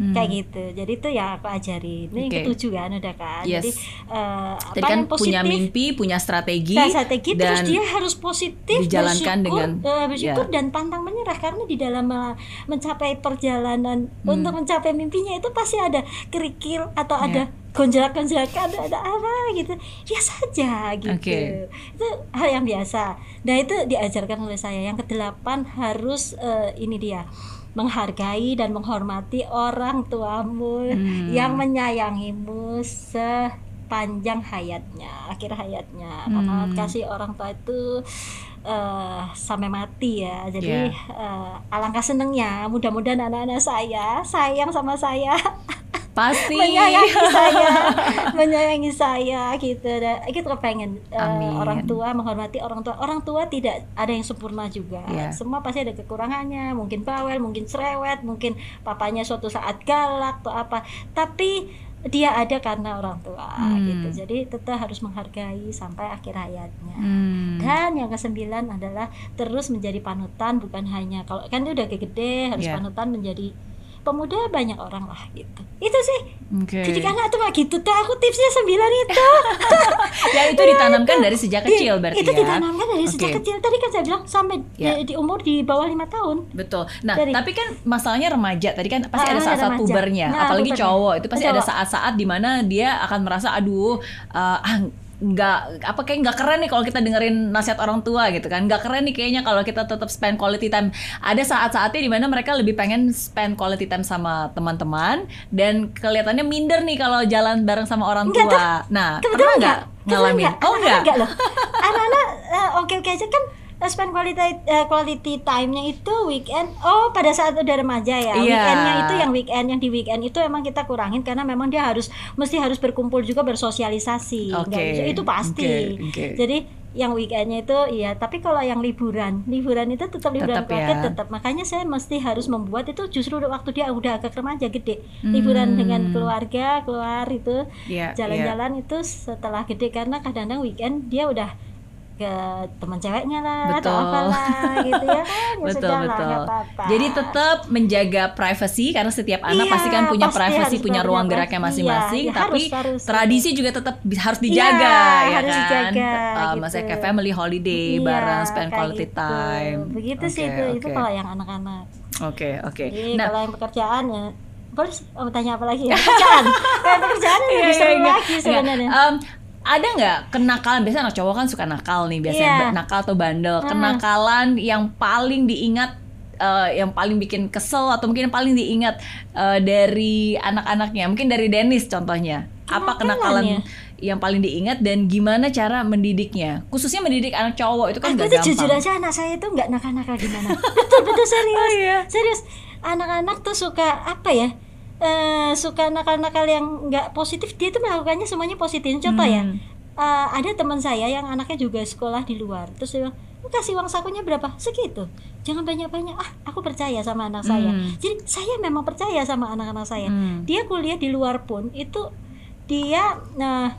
Hmm. 0.00 0.16
Kayak 0.16 0.28
gitu. 0.32 0.62
Jadi 0.72 0.92
itu 0.94 1.08
yang 1.12 1.36
aku 1.36 1.46
ajarin. 1.46 2.08
Ini 2.08 2.16
yang 2.16 2.26
Oke. 2.26 2.38
ketujuh 2.40 2.70
kan 2.72 2.88
udah 2.90 3.14
kan. 3.14 3.42
Yes. 3.44 3.60
Jadi 3.60 3.70
eh, 4.08 4.54
Tadi 4.56 4.80
apa 4.80 4.86
kan 4.86 4.96
yang 4.96 5.04
positif 5.04 5.20
punya 5.28 5.40
mimpi, 5.44 5.84
punya 5.92 6.16
strategi, 6.16 6.72
strategi 6.80 7.30
terus 7.34 7.52
dan 7.52 7.68
dia 7.68 7.82
harus 7.86 8.14
positif 8.14 8.78
dijalankan 8.80 9.36
bersyukur, 9.38 9.60
dengan- 9.60 9.74
eh, 9.84 10.06
bersyukur 10.08 10.46
ya. 10.46 10.50
dan 10.50 10.64
pantang 10.70 11.02
menyerah 11.02 11.36
karena 11.36 11.62
di 11.62 11.76
dalam 11.76 12.04
mel- 12.06 12.36
mencapai 12.66 13.20
perjalanan 13.20 14.08
Hmm. 14.18 14.32
untuk 14.32 14.52
mencapai 14.54 14.90
mimpinya 14.90 15.36
itu 15.36 15.52
pasti 15.52 15.76
ada 15.76 16.00
kerikil 16.26 16.88
atau 16.94 17.16
Ya. 17.18 17.24
ada 17.26 17.42
gonjak-gonjakan 17.70 18.66
ada, 18.66 18.78
ada 18.82 18.98
apa 18.98 19.32
gitu 19.52 19.74
biasa 20.04 20.32
aja 20.42 20.72
gitu 20.96 21.12
Oke. 21.12 21.38
itu 21.68 22.06
hal 22.32 22.48
yang 22.50 22.64
biasa 22.64 23.14
nah 23.40 23.54
itu 23.54 23.86
diajarkan 23.86 24.38
oleh 24.40 24.56
saya 24.56 24.80
yang 24.82 24.96
kedelapan 24.96 25.62
harus 25.70 26.34
eh, 26.34 26.74
ini 26.76 26.96
dia 26.96 27.28
menghargai 27.72 28.54
dan 28.54 28.70
menghormati 28.70 29.44
orang 29.44 30.02
tuamu 30.04 30.90
Hmm. 30.90 31.30
yang 31.30 31.54
menyayangimu 31.54 32.82
sepanjang 32.82 34.38
hayatnya 34.40 35.10
akhir 35.28 35.50
hayatnya 35.52 36.26
karena 36.26 36.56
Hmm. 36.64 36.74
kasih 36.74 37.04
orang 37.04 37.34
tua 37.34 37.50
itu 37.50 38.02
eh, 38.60 39.22
sampai 39.32 39.66
mati 39.66 40.20
ya 40.20 40.44
jadi 40.46 40.92
Ya. 40.92 40.92
eh, 41.08 41.54
alangkah 41.70 42.00
senengnya 42.00 42.66
mudah-mudahan 42.66 43.16
anak-anak 43.18 43.56
saya 43.56 44.20
sayang 44.22 44.68
sama 44.68 44.92
saya 44.92 45.32
pasti 46.20 46.52
menyayangi 46.52 47.12
saya 47.30 47.70
menyayangi 48.38 48.92
saya 48.92 49.42
gitu 49.56 49.88
dan 49.88 50.20
kita 50.26 50.52
kepengen 50.52 51.00
eh, 51.08 51.16
Amin. 51.16 51.56
orang 51.56 51.80
tua 51.84 52.12
menghormati 52.12 52.60
orang 52.60 52.80
tua 52.80 52.94
orang 52.96 53.20
tua 53.20 53.46
tidak 53.46 53.88
ada 53.94 54.12
yang 54.12 54.20
sempurna 54.22 54.68
juga 54.68 55.00
Iya. 55.08 55.32
semua 55.32 55.58
pasti 55.58 55.80
ada 55.80 55.92
kekurangannya 55.92 56.72
mungkin 56.72 57.00
bawel 57.00 57.40
mungkin 57.40 57.64
cerewet 57.64 58.20
mungkin 58.20 58.54
papanya 58.80 59.22
suatu 59.22 59.48
saat 59.48 59.80
galak 59.80 60.40
atau 60.40 60.52
apa 60.52 60.84
tapi 61.10 61.72
dia 62.02 62.32
ada 62.32 62.56
karena 62.58 62.96
orang 62.96 63.20
tua 63.20 63.44
Hmm. 63.50 63.84
gitu 63.84 64.24
jadi 64.24 64.44
tetap 64.46 64.76
harus 64.78 65.00
menghargai 65.00 65.68
sampai 65.70 66.08
akhir 66.08 66.32
hayatnya 66.32 66.96
Hmm. 66.96 67.60
dan 67.60 67.92
yang 67.92 68.08
kesembilan 68.08 68.68
adalah 68.70 69.08
terus 69.34 69.68
menjadi 69.68 70.00
panutan 70.00 70.56
bukan 70.56 70.84
hanya 70.86 71.24
kalau 71.24 71.44
kan 71.46 71.60
dia 71.60 71.72
udah 71.72 71.84
gede 71.86 72.48
harus 72.48 72.64
Iya. 72.64 72.76
panutan 72.76 73.08
menjadi 73.10 73.52
pemuda 74.00 74.48
banyak 74.48 74.74
orang 74.74 75.04
lah 75.04 75.22
gitu 75.30 75.60
itu 75.78 75.98
sih 76.00 76.20
Oke. 76.52 76.82
jadi 76.82 77.00
kan 77.00 77.14
tuh 77.26 77.38
mah 77.38 77.50
gitu 77.50 77.76
tuh 77.76 77.94
aku 77.94 78.12
tipsnya 78.16 78.50
sembilan 78.50 78.90
itu 78.98 79.26
ya 80.36 80.42
itu 80.50 80.62
ditanamkan 80.66 81.16
dari 81.18 81.36
sejak 81.36 81.62
kecil 81.62 81.96
berarti 81.98 82.18
itu 82.18 82.28
ya. 82.28 82.38
ditanamkan 82.38 82.86
dari 82.90 83.06
sejak 83.06 83.30
Oke. 83.30 83.36
kecil 83.38 83.56
tadi 83.58 83.76
kan 83.76 83.88
saya 83.90 84.02
bilang 84.02 84.22
sampai 84.24 84.56
Ya. 84.74 84.96
di, 84.96 85.08
di 85.08 85.14
umur 85.14 85.38
di 85.38 85.60
bawah 85.60 85.84
lima 85.84 86.04
tahun 86.06 86.52
Betul. 86.52 86.84
Nah, 87.02 87.14
Dari- 87.14 87.32
tapi 87.32 87.50
kan 87.52 87.68
masalahnya 87.82 88.28
remaja. 88.30 88.72
Tadi 88.72 88.88
kan 88.88 89.00
pasti 89.06 89.26
Ah, 89.26 89.34
ada 89.34 89.42
saat-saat 89.42 89.72
pubernya, 89.76 90.26
Nah, 90.28 90.40
apalagi 90.46 90.70
pubernya. 90.70 90.84
cowok. 90.84 91.12
Itu 91.20 91.26
pasti 91.28 91.46
ada 91.46 91.52
Cowok. 91.54 91.68
saat-saat 91.68 92.12
di 92.16 92.26
mana 92.26 92.50
dia 92.62 92.96
akan 93.02 93.20
merasa 93.22 93.52
aduh 93.52 94.00
uh, 94.30 94.58
ah 94.58 94.76
nggak 95.20 95.84
apa 95.84 96.00
kayak 96.02 96.18
nggak 96.24 96.36
keren 96.40 96.58
nih 96.64 96.70
kalau 96.72 96.80
kita 96.80 96.98
dengerin 97.04 97.52
nasihat 97.52 97.76
orang 97.78 98.00
tua 98.00 98.32
gitu 98.32 98.48
kan. 98.48 98.64
Nggak 98.64 98.80
keren 98.88 99.04
nih 99.04 99.14
kayaknya 99.14 99.42
kalau 99.44 99.60
kita 99.60 99.84
tetap 99.84 100.08
spend 100.08 100.40
quality 100.40 100.72
time. 100.72 100.88
Ada 101.20 101.44
saat-saatnya 101.44 102.00
di 102.00 102.10
mana 102.10 102.24
mereka 102.26 102.56
lebih 102.56 102.72
pengen 102.72 103.12
spend 103.12 103.60
quality 103.60 103.84
time 103.84 104.02
sama 104.02 104.48
teman-teman 104.56 105.28
dan 105.52 105.92
kelihatannya 105.92 106.42
minder 106.42 106.80
nih 106.80 106.96
kalau 106.96 107.20
jalan 107.28 107.68
bareng 107.68 107.84
sama 107.84 108.08
orang 108.08 108.32
Enggak, 108.32 108.48
tua. 108.48 108.70
nah 108.88 109.10
kebetulan 109.20 109.36
pernah 109.36 109.56
enggak 109.60 109.78
nggak 110.00 110.16
ngalamin? 110.16 110.44
Oh 110.44 110.48
Anak-anak 110.48 110.78
enggak 110.80 110.98
enggak 111.04 111.16
loh. 111.20 111.30
Anak-anak 111.84 112.26
eh, 112.50 112.68
oke-oke 112.80 113.10
aja 113.12 113.26
kan 113.28 113.44
spend 113.82 114.10
quality 114.10 114.36
eh, 114.62 114.84
quality 114.84 115.40
time-nya 115.40 115.82
itu 115.88 116.14
weekend 116.24 116.68
oh 116.80 117.08
pada 117.10 117.30
saat 117.30 117.54
udah 117.54 117.76
remaja 117.76 118.12
ya 118.12 118.34
Iya. 118.34 118.42
weekendnya 118.42 118.92
itu 119.00 119.14
yang 119.16 119.30
weekend 119.30 119.66
yang 119.66 119.78
di 119.78 119.88
weekend 119.88 120.20
itu 120.22 120.38
emang 120.38 120.60
kita 120.60 120.84
kurangin 120.84 121.20
karena 121.20 121.40
memang 121.42 121.66
dia 121.66 121.86
harus 121.86 122.08
mesti 122.34 122.56
harus 122.56 122.76
berkumpul 122.76 123.20
juga 123.20 123.40
bersosialisasi. 123.40 124.52
Nggak 124.52 124.68
bisa- 124.68 125.06
itu 125.06 125.22
pasti 125.22 125.64
Oke, 125.96 126.04
oke. 126.04 126.26
jadi 126.36 126.56
yang 126.90 127.14
weekendnya 127.14 127.62
itu 127.62 127.78
iya 127.94 128.12
tapi 128.12 128.38
kalau 128.38 128.58
yang 128.58 128.78
liburan 128.78 129.46
liburan 129.46 129.86
itu 129.88 130.02
tetap 130.04 130.28
liburan 130.28 130.58
Tetap 130.58 130.66
keluarga 130.66 130.90
ya. 130.92 131.02
tetap 131.06 131.26
makanya 131.28 131.62
saya 131.62 131.86
mesti 131.86 132.18
harus 132.18 132.46
membuat 132.46 132.84
itu 132.84 133.06
justru 133.08 133.38
waktu 133.38 133.70
dia 133.72 133.86
udah 133.88 134.18
agak 134.18 134.34
remaja 134.34 134.66
gede 134.66 134.98
liburan 135.22 135.70
Hmm. 135.70 135.78
dengan 135.78 136.00
keluarga 136.10 136.82
keluar 136.82 137.30
itu 137.30 137.62
Iya, 137.86 138.10
jalan-jalan 138.12 138.82
itu 138.82 138.96
setelah 139.00 139.62
gede 139.64 139.86
karena 139.88 140.18
kadang-kadang 140.18 140.58
weekend 140.60 141.06
dia 141.06 141.24
udah 141.24 141.54
ke 142.20 142.34
teman 142.76 142.98
ceweknya 142.98 143.38
lah 143.40 143.60
Betul. 143.72 143.88
atau 143.88 144.04
apalah 144.04 144.44
gitu 144.82 145.04
ya 145.06 145.22
kan 145.22 145.54
ya 145.56 145.64
betul 145.64 145.80
sudah 145.80 145.98
betul. 145.98 146.26
nggak 146.26 146.40
apa-apa. 146.42 146.82
Jadi 146.86 147.06
tetap 147.10 147.56
menjaga 147.66 148.22
privasi 148.30 148.84
karena 148.90 149.08
setiap 149.10 149.40
anak 149.42 149.64
Iya, 149.64 149.72
pasti 149.72 149.88
kan 149.88 150.02
punya 150.06 150.26
pasti 150.26 150.36
privasi, 150.36 150.60
harus 150.70 150.80
punya 150.80 151.00
ruang 151.00 151.24
privacy. 151.24 151.32
geraknya 151.32 151.60
masing-masing, 151.62 152.22
Iya, 152.22 152.30
iya, 152.30 152.36
tapi 152.36 152.62
harus, 152.62 152.76
harus. 152.76 153.00
tradisi 153.02 153.48
juga 153.50 153.70
tetap 153.72 153.94
harus 154.04 154.38
dijaga 154.38 154.84
Iya, 154.84 155.00
ya 155.24 155.34
harus 155.34 155.48
kan. 155.48 155.60
dijaga, 155.60 156.10
Uh, 156.10 156.36
gitu. 156.36 156.56
Maksudnya 156.60 156.84
kayak 156.86 157.00
family 157.02 157.32
holiday 157.32 157.86
Iya, 157.90 158.04
bareng 158.04 158.42
spend 158.44 158.70
quality 158.70 159.00
gitu. 159.02 159.16
time. 159.16 159.78
begitu 159.90 160.24
sih 160.28 160.44
Oke, 160.44 160.52
itu 160.52 160.62
itu 160.76 160.86
oke. 160.86 160.94
kalau 160.94 161.10
yang 161.10 161.28
anak-anak 161.30 161.84
Oke, 162.22 162.50
oke. 162.60 162.84
Jadi 162.86 163.16
Nah, 163.16 163.26
kalau 163.26 163.40
yang 163.40 163.52
pekerjaan 163.54 164.04
ya 164.06 164.24
boleh 164.70 164.92
mau 165.12 165.26
tanya 165.28 165.50
apa 165.52 165.64
lagi 165.66 165.84
ya 165.84 165.96
pekerjaan 165.96 166.44
kalau 166.46 166.98
pekerjaan 167.04 167.40
Iya, 167.40 167.48
lebih 167.50 167.64
iya, 167.66 167.74
seru 167.74 167.90
iya. 167.90 167.98
lagi 167.98 168.06
Enggak, 168.30 168.42
sebenarnya 168.44 168.88
em, 168.88 169.14
ada 169.60 169.86
nggak 169.96 170.18
kenakalan? 170.32 170.80
Biasanya 170.82 171.04
anak 171.10 171.16
cowok 171.16 171.34
kan 171.36 171.46
suka 171.46 171.64
nakal 171.68 172.08
nih 172.08 172.20
biasanya 172.24 172.72
ba- 172.72 172.74
nakal 172.74 172.98
atau 173.04 173.14
bandel. 173.14 173.60
Hmm. 173.60 173.68
kenakalan 173.68 174.56
yang 174.56 174.88
paling 174.96 175.44
diingat 175.44 176.00
eh, 176.40 176.80
yang 176.80 176.96
paling 176.96 177.20
bikin 177.20 177.52
kesel 177.52 177.92
atau 177.92 178.08
mungkin 178.08 178.28
yang 178.28 178.34
paling 178.34 178.56
diingat 178.56 178.98
eh, 179.36 179.58
dari 179.60 180.34
anak-anaknya? 180.40 181.04
Mungkin 181.12 181.28
dari 181.28 181.52
Dennis 181.52 181.86
contohnya. 181.86 182.48
Apa 182.70 183.02
Kenakalan 183.02 183.66
yang 184.00 184.16
paling 184.16 184.40
diingat 184.40 184.80
dan 184.80 185.10
gimana 185.10 185.50
cara 185.52 185.82
mendidiknya? 185.84 186.64
Khususnya 186.72 187.04
mendidik 187.04 187.34
anak 187.36 187.58
cowok 187.58 187.92
itu 187.92 187.98
kan 188.00 188.14
aku 188.14 188.24
gak 188.24 188.30
gampang 188.30 188.46
jujur 188.46 188.70
aja 188.70 188.90
anak 188.96 189.12
saya 189.12 189.36
itu 189.36 189.44
nggak 189.44 189.68
nakal-nakal 189.68 190.14
gimana. 190.16 190.54
Betul 190.78 191.00
betul 191.04 191.26
serius. 191.26 191.58
Oh, 191.58 191.70
iya. 191.76 191.98
serius. 192.08 192.40
Anak-anak 192.80 193.44
tuh 193.44 193.52
suka 193.52 194.08
apa 194.08 194.32
ya 194.32 194.48
eh 195.00 195.52
suka 195.54 195.88
nakal-nakal 195.88 196.44
yang 196.44 196.62
nggak 196.86 197.10
positif 197.10 197.52
dia 197.54 197.68
tuh 197.68 197.80
melakukannya 197.80 198.24
semuanya 198.24 198.54
positif 198.54 198.92
contoh 198.94 199.24
ya 199.24 199.40
Hmm. 199.40 199.56
eh, 199.96 200.26
ada 200.30 200.50
teman 200.52 200.76
saya 200.78 201.06
yang 201.06 201.24
anaknya 201.24 201.56
juga 201.58 201.80
sekolah 201.82 202.22
di 202.22 202.36
luar 202.36 202.68
terus 202.74 202.92
dia 202.92 203.02
bilang 203.02 203.16
"Lu 203.40 203.48
kasih 203.48 203.72
uang 203.72 203.88
sakunya 203.88 204.20
berapa 204.20 204.52
segitu 204.54 205.08
jangan 205.40 205.64
banyak-banyak 205.64 206.12
ah 206.12 206.28
aku 206.44 206.60
percaya 206.60 207.00
sama 207.00 207.26
anak 207.26 207.42
saya 207.42 207.68
Hmm. 207.68 207.96
jadi 207.96 208.20
saya 208.22 208.54
memang 208.58 208.84
percaya 208.84 209.20
sama 209.22 209.48
anak-anak 209.48 209.84
saya 209.84 210.06
Hmm. 210.06 210.44
dia 210.44 210.64
kuliah 210.64 210.94
di 210.94 211.08
luar 211.08 211.42
pun 211.42 211.72
itu 211.72 212.12
dia 212.66 213.16
nah 213.34 213.72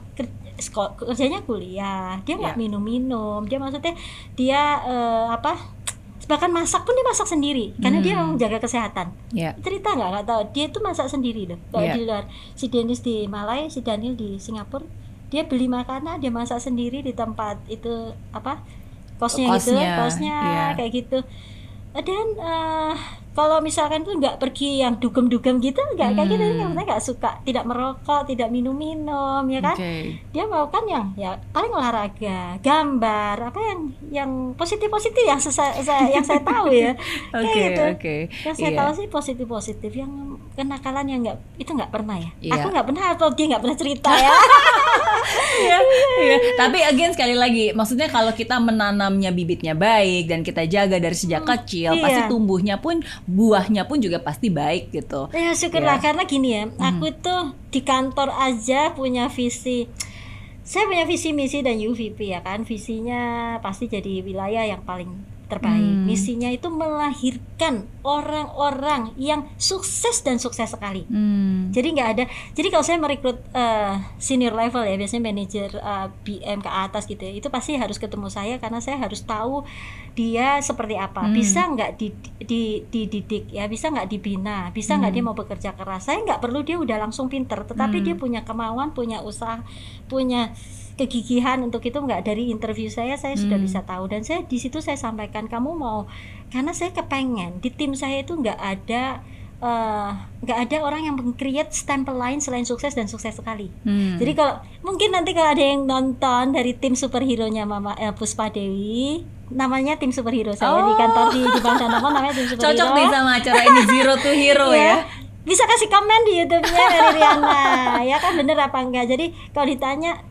kerjanya 0.98 1.42
kuliah 1.42 2.18
dia 2.22 2.36
nggak 2.36 2.54
Ya. 2.54 2.60
minum-minum 2.60 3.46
dia 3.46 3.58
maksudnya 3.58 3.94
dia 4.36 4.62
eh, 4.84 5.28
apa 5.32 5.58
bahkan 6.32 6.48
masak 6.48 6.88
pun 6.88 6.96
dia 6.96 7.04
masak 7.04 7.28
sendiri 7.28 7.76
karena 7.78 8.00
dia 8.00 8.15
Hmm. 8.15 8.32
mau 8.32 8.39
jaga 8.39 8.58
kesehatan. 8.58 9.12
Ya. 9.36 9.52
Cerita 9.60 9.91
nggak? 9.91 10.10
Nggak 10.15 10.26
tahu. 10.26 10.41
Dia 10.56 10.65
tuh 10.72 10.80
masak 10.80 11.12
sendiri 11.12 11.44
loh. 11.46 11.60
Kalau 11.67 11.84
Iya. 11.84 11.96
di 12.00 12.02
luar. 12.08 12.24
Si 12.56 12.72
Dennis 12.72 13.04
di 13.04 13.28
Malai 13.28 13.67
si 13.67 13.84
Daniel 13.84 14.15
di 14.15 14.39
Singapura 14.39 14.88
dia 15.28 15.44
beli 15.44 15.67
makanan 15.67 16.20
dia 16.20 16.28
masak 16.28 16.60
sendiri 16.60 17.00
di 17.00 17.12
tempat 17.12 17.56
itu 17.67 17.91
apa 18.32 18.63
kosnya, 19.15 19.56
gitu 19.56 19.72
Kosnya, 19.76 19.91
kosnya 20.00 20.38
iya. 20.44 20.65
kayak 20.76 20.91
gitu. 20.91 21.20
Dan 21.94 22.28
eh, 22.36 22.96
kalau 23.32 23.58
misalkan 23.58 24.02
tuh 24.02 24.13
nggak 24.13 24.38
pergi 24.38 24.80
yang 24.80 24.96
dugem-dugem 24.96 25.58
gitu 25.58 25.80
nggak 25.89 26.10
kayak 26.13 26.28
gitu 26.30 26.44
Hmm. 26.44 26.74
dia 26.74 26.84
nggak 26.84 27.00
suka 27.02 27.32
tidak 27.41 27.63
merokok 27.63 28.26
tidak 28.26 28.48
minum-minum 28.48 29.44
ya 29.46 29.60
kan 29.62 29.74
oke 29.74 29.94
dia 30.28 30.44
mau 30.46 30.67
kan 30.67 30.84
yang 30.84 31.06
ya 31.15 31.32
paling 31.50 31.72
olahraga 31.72 32.60
gambar 32.60 33.36
apa 33.41 33.60
yang 33.62 33.80
yang 34.10 34.32
positif 34.54 34.88
positif 34.88 35.22
yang 35.22 35.39
saya, 35.39 35.52
saya- 35.78 36.12
yang 36.12 36.22
saya 36.22 36.41
tahu 36.41 36.67
ya 36.70 36.91
kayak 37.32 37.39
oke 37.41 37.56
gitu 37.58 37.82
oke 37.89 38.15
yang 38.44 38.56
saya 38.56 38.70
Iya. 38.70 38.78
tahu 38.78 38.91
sih 38.94 39.08
positif 39.08 39.46
positif 39.46 39.91
yang 39.94 40.12
kenakalan 40.52 41.06
yang 41.06 41.20
nggak 41.22 41.38
itu 41.58 41.72
nggak 41.72 41.89
pernah 41.89 42.15
ya 42.15 42.30
Iya. 42.41 42.52
aku 42.54 42.67
nggak 42.70 42.86
pernah 42.86 43.06
atau 43.10 43.28
dia 43.30 43.46
nggak 43.48 43.62
pernah 43.62 43.78
cerita 43.78 44.12
ya 44.12 44.32
Iya, 45.62 45.78
iya. 46.17 46.36
Tapi 46.56 46.80
again 46.82 47.12
sekali 47.12 47.34
lagi, 47.34 47.72
maksudnya 47.72 48.08
kalau 48.08 48.32
kita 48.32 48.58
menanamnya 48.58 49.30
bibitnya 49.30 49.72
baik 49.74 50.26
dan 50.26 50.41
kita 50.41 50.65
jaga 50.65 50.98
dari 50.98 51.13
sejak 51.13 51.44
kecil, 51.44 51.94
iya. 51.94 52.02
pasti 52.02 52.22
tumbuhnya 52.28 52.76
pun 52.78 53.00
buahnya 53.24 53.86
pun 53.86 53.98
juga 53.98 54.20
pasti 54.20 54.50
baik 54.50 54.92
gitu. 54.92 55.30
ya 55.32 55.54
syukurlah 55.54 55.98
Ya. 55.98 56.04
karena 56.04 56.24
gini 56.26 56.50
ya 56.52 56.64
aku 56.78 57.14
tuh 57.16 57.54
di 57.70 57.82
kantor 57.82 58.34
aja 58.34 58.92
punya 58.92 59.28
visi 59.28 59.86
saya 60.62 60.86
punya 60.86 61.04
visi 61.04 61.32
misi 61.32 61.60
dan 61.60 61.76
UVP 61.76 62.32
ya 62.32 62.40
kan 62.40 62.64
visinya 62.64 63.58
pasti 63.60 63.88
jadi 63.88 64.22
wilayah 64.22 64.64
yang 64.64 64.82
paling 64.82 65.10
terbaik 65.52 65.84
Hmm. 65.84 66.08
misinya 66.08 66.48
itu 66.48 66.72
melahirkan 66.72 67.84
orang-orang 68.02 69.12
yang 69.16 69.52
sukses 69.56 70.22
dan 70.22 70.38
sukses 70.38 70.66
sekali 70.68 71.04
Hmm. 71.04 71.68
jadi 71.70 71.88
nggak 71.90 72.10
ada 72.10 72.24
jadi 72.52 72.68
kalau 72.70 72.82
saya 72.82 72.98
merekrut 72.98 73.44
eh, 73.52 73.94
senior 74.18 74.52
level 74.52 74.82
ya 74.82 74.96
biasanya 74.96 75.24
manajer 75.26 75.70
eh, 75.74 76.08
BM 76.24 76.60
ke 76.60 76.72
atas 76.72 77.04
gitu 77.06 77.20
ya 77.20 77.34
itu 77.34 77.48
pasti 77.48 77.76
harus 77.76 77.98
ketemu 77.98 78.28
saya 78.28 78.56
karena 78.58 78.80
saya 78.80 78.96
harus 78.98 79.22
tahu 79.22 79.68
dia 80.12 80.60
seperti 80.60 80.96
apa 80.96 81.22
Hmm. 81.22 81.34
bisa 81.34 81.62
nggak 81.66 81.92
di, 81.96 82.08
di- 82.42 82.84
dididik 82.86 83.48
ya 83.48 83.68
bisa 83.68 83.88
nggak 83.88 84.08
dibina 84.08 84.72
bisa 84.72 84.96
nggak 84.96 85.10
Hmm. 85.10 85.18
dia 85.18 85.24
mau 85.24 85.36
bekerja 85.36 85.70
keras 85.72 86.08
saya 86.08 86.20
nggak 86.22 86.40
perlu 86.40 86.62
dia 86.62 86.76
udah 86.76 86.98
langsung 86.98 87.28
pinter 87.28 87.62
tetapi 87.62 88.00
Hmm. 88.00 88.06
dia 88.06 88.16
punya 88.16 88.42
kemauan 88.42 88.92
punya 88.92 89.20
usaha 89.20 89.60
punya 90.06 90.52
kegigihan 91.02 91.58
untuk 91.60 91.82
itu 91.82 91.98
nggak 91.98 92.22
dari 92.24 92.48
interview 92.48 92.86
saya 92.88 93.16
saya 93.16 93.34
sudah 93.34 93.56
Hmm. 93.56 93.66
bisa 93.66 93.82
tahu 93.82 94.06
dan 94.06 94.22
saya 94.22 94.44
di 94.44 94.56
situ 94.56 94.78
saya 94.78 94.96
sampaikan 94.96 95.46
kamu 95.46 95.74
mau 95.74 96.06
karena 96.48 96.70
saya 96.72 96.92
kepengen 96.92 97.58
di 97.58 97.70
tim 97.70 97.92
saya 97.92 98.20
itu 98.20 98.34
nggak 98.34 98.56
ada 98.56 99.26
eh, 99.60 100.10
nggak 100.40 100.58
ada 100.60 100.78
orang 100.82 101.02
yang 101.04 101.16
meng-create 101.16 101.70
stempel 101.70 102.14
lain 102.16 102.38
selain 102.38 102.64
sukses 102.64 102.92
dan 102.92 103.06
sukses 103.06 103.30
sekali. 103.32 103.70
Hmm. 103.82 104.18
Jadi 104.18 104.34
kalau 104.34 104.58
mungkin 104.82 105.10
nanti 105.12 105.32
kalau 105.32 105.50
ada 105.50 105.62
yang 105.64 105.86
nonton 105.86 106.50
dari 106.50 106.74
tim 106.74 106.94
superhero 106.94 107.46
nya 107.46 107.62
Mama 107.64 107.94
eh, 107.94 108.10
Puspa 108.10 108.50
Dewi, 108.50 109.22
namanya 109.48 109.96
tim 109.96 110.10
superhero 110.10 110.54
saya 110.54 110.82
di 110.82 110.94
Oh. 110.94 110.98
kantor 110.98 111.26
di 111.30 111.42
di 111.44 111.60
Bang 111.60 111.78
Danamon 111.78 112.10
namanya 112.12 112.34
tim 112.34 112.48
superhero. 112.50 112.74
cocok 112.74 112.90
nih 112.92 113.08
sama 113.08 113.32
acara 113.36 113.60
ini 113.64 113.82
Zero 113.88 114.14
to 114.16 114.32
Hero 114.32 114.70
ya. 114.72 114.78
Iya. 114.78 114.96
Bisa 115.42 115.66
kasih 115.66 115.90
komen 115.90 116.22
di 116.24 116.34
YouTube-nya 116.38 116.86
dari 116.88 117.10
Riana. 117.16 117.62
ya 118.04 118.18
kan 118.18 118.34
bener 118.36 118.54
apa 118.56 118.78
enggak? 118.80 119.06
Jadi 119.08 119.26
kalau 119.52 119.66
ditanya 119.68 120.22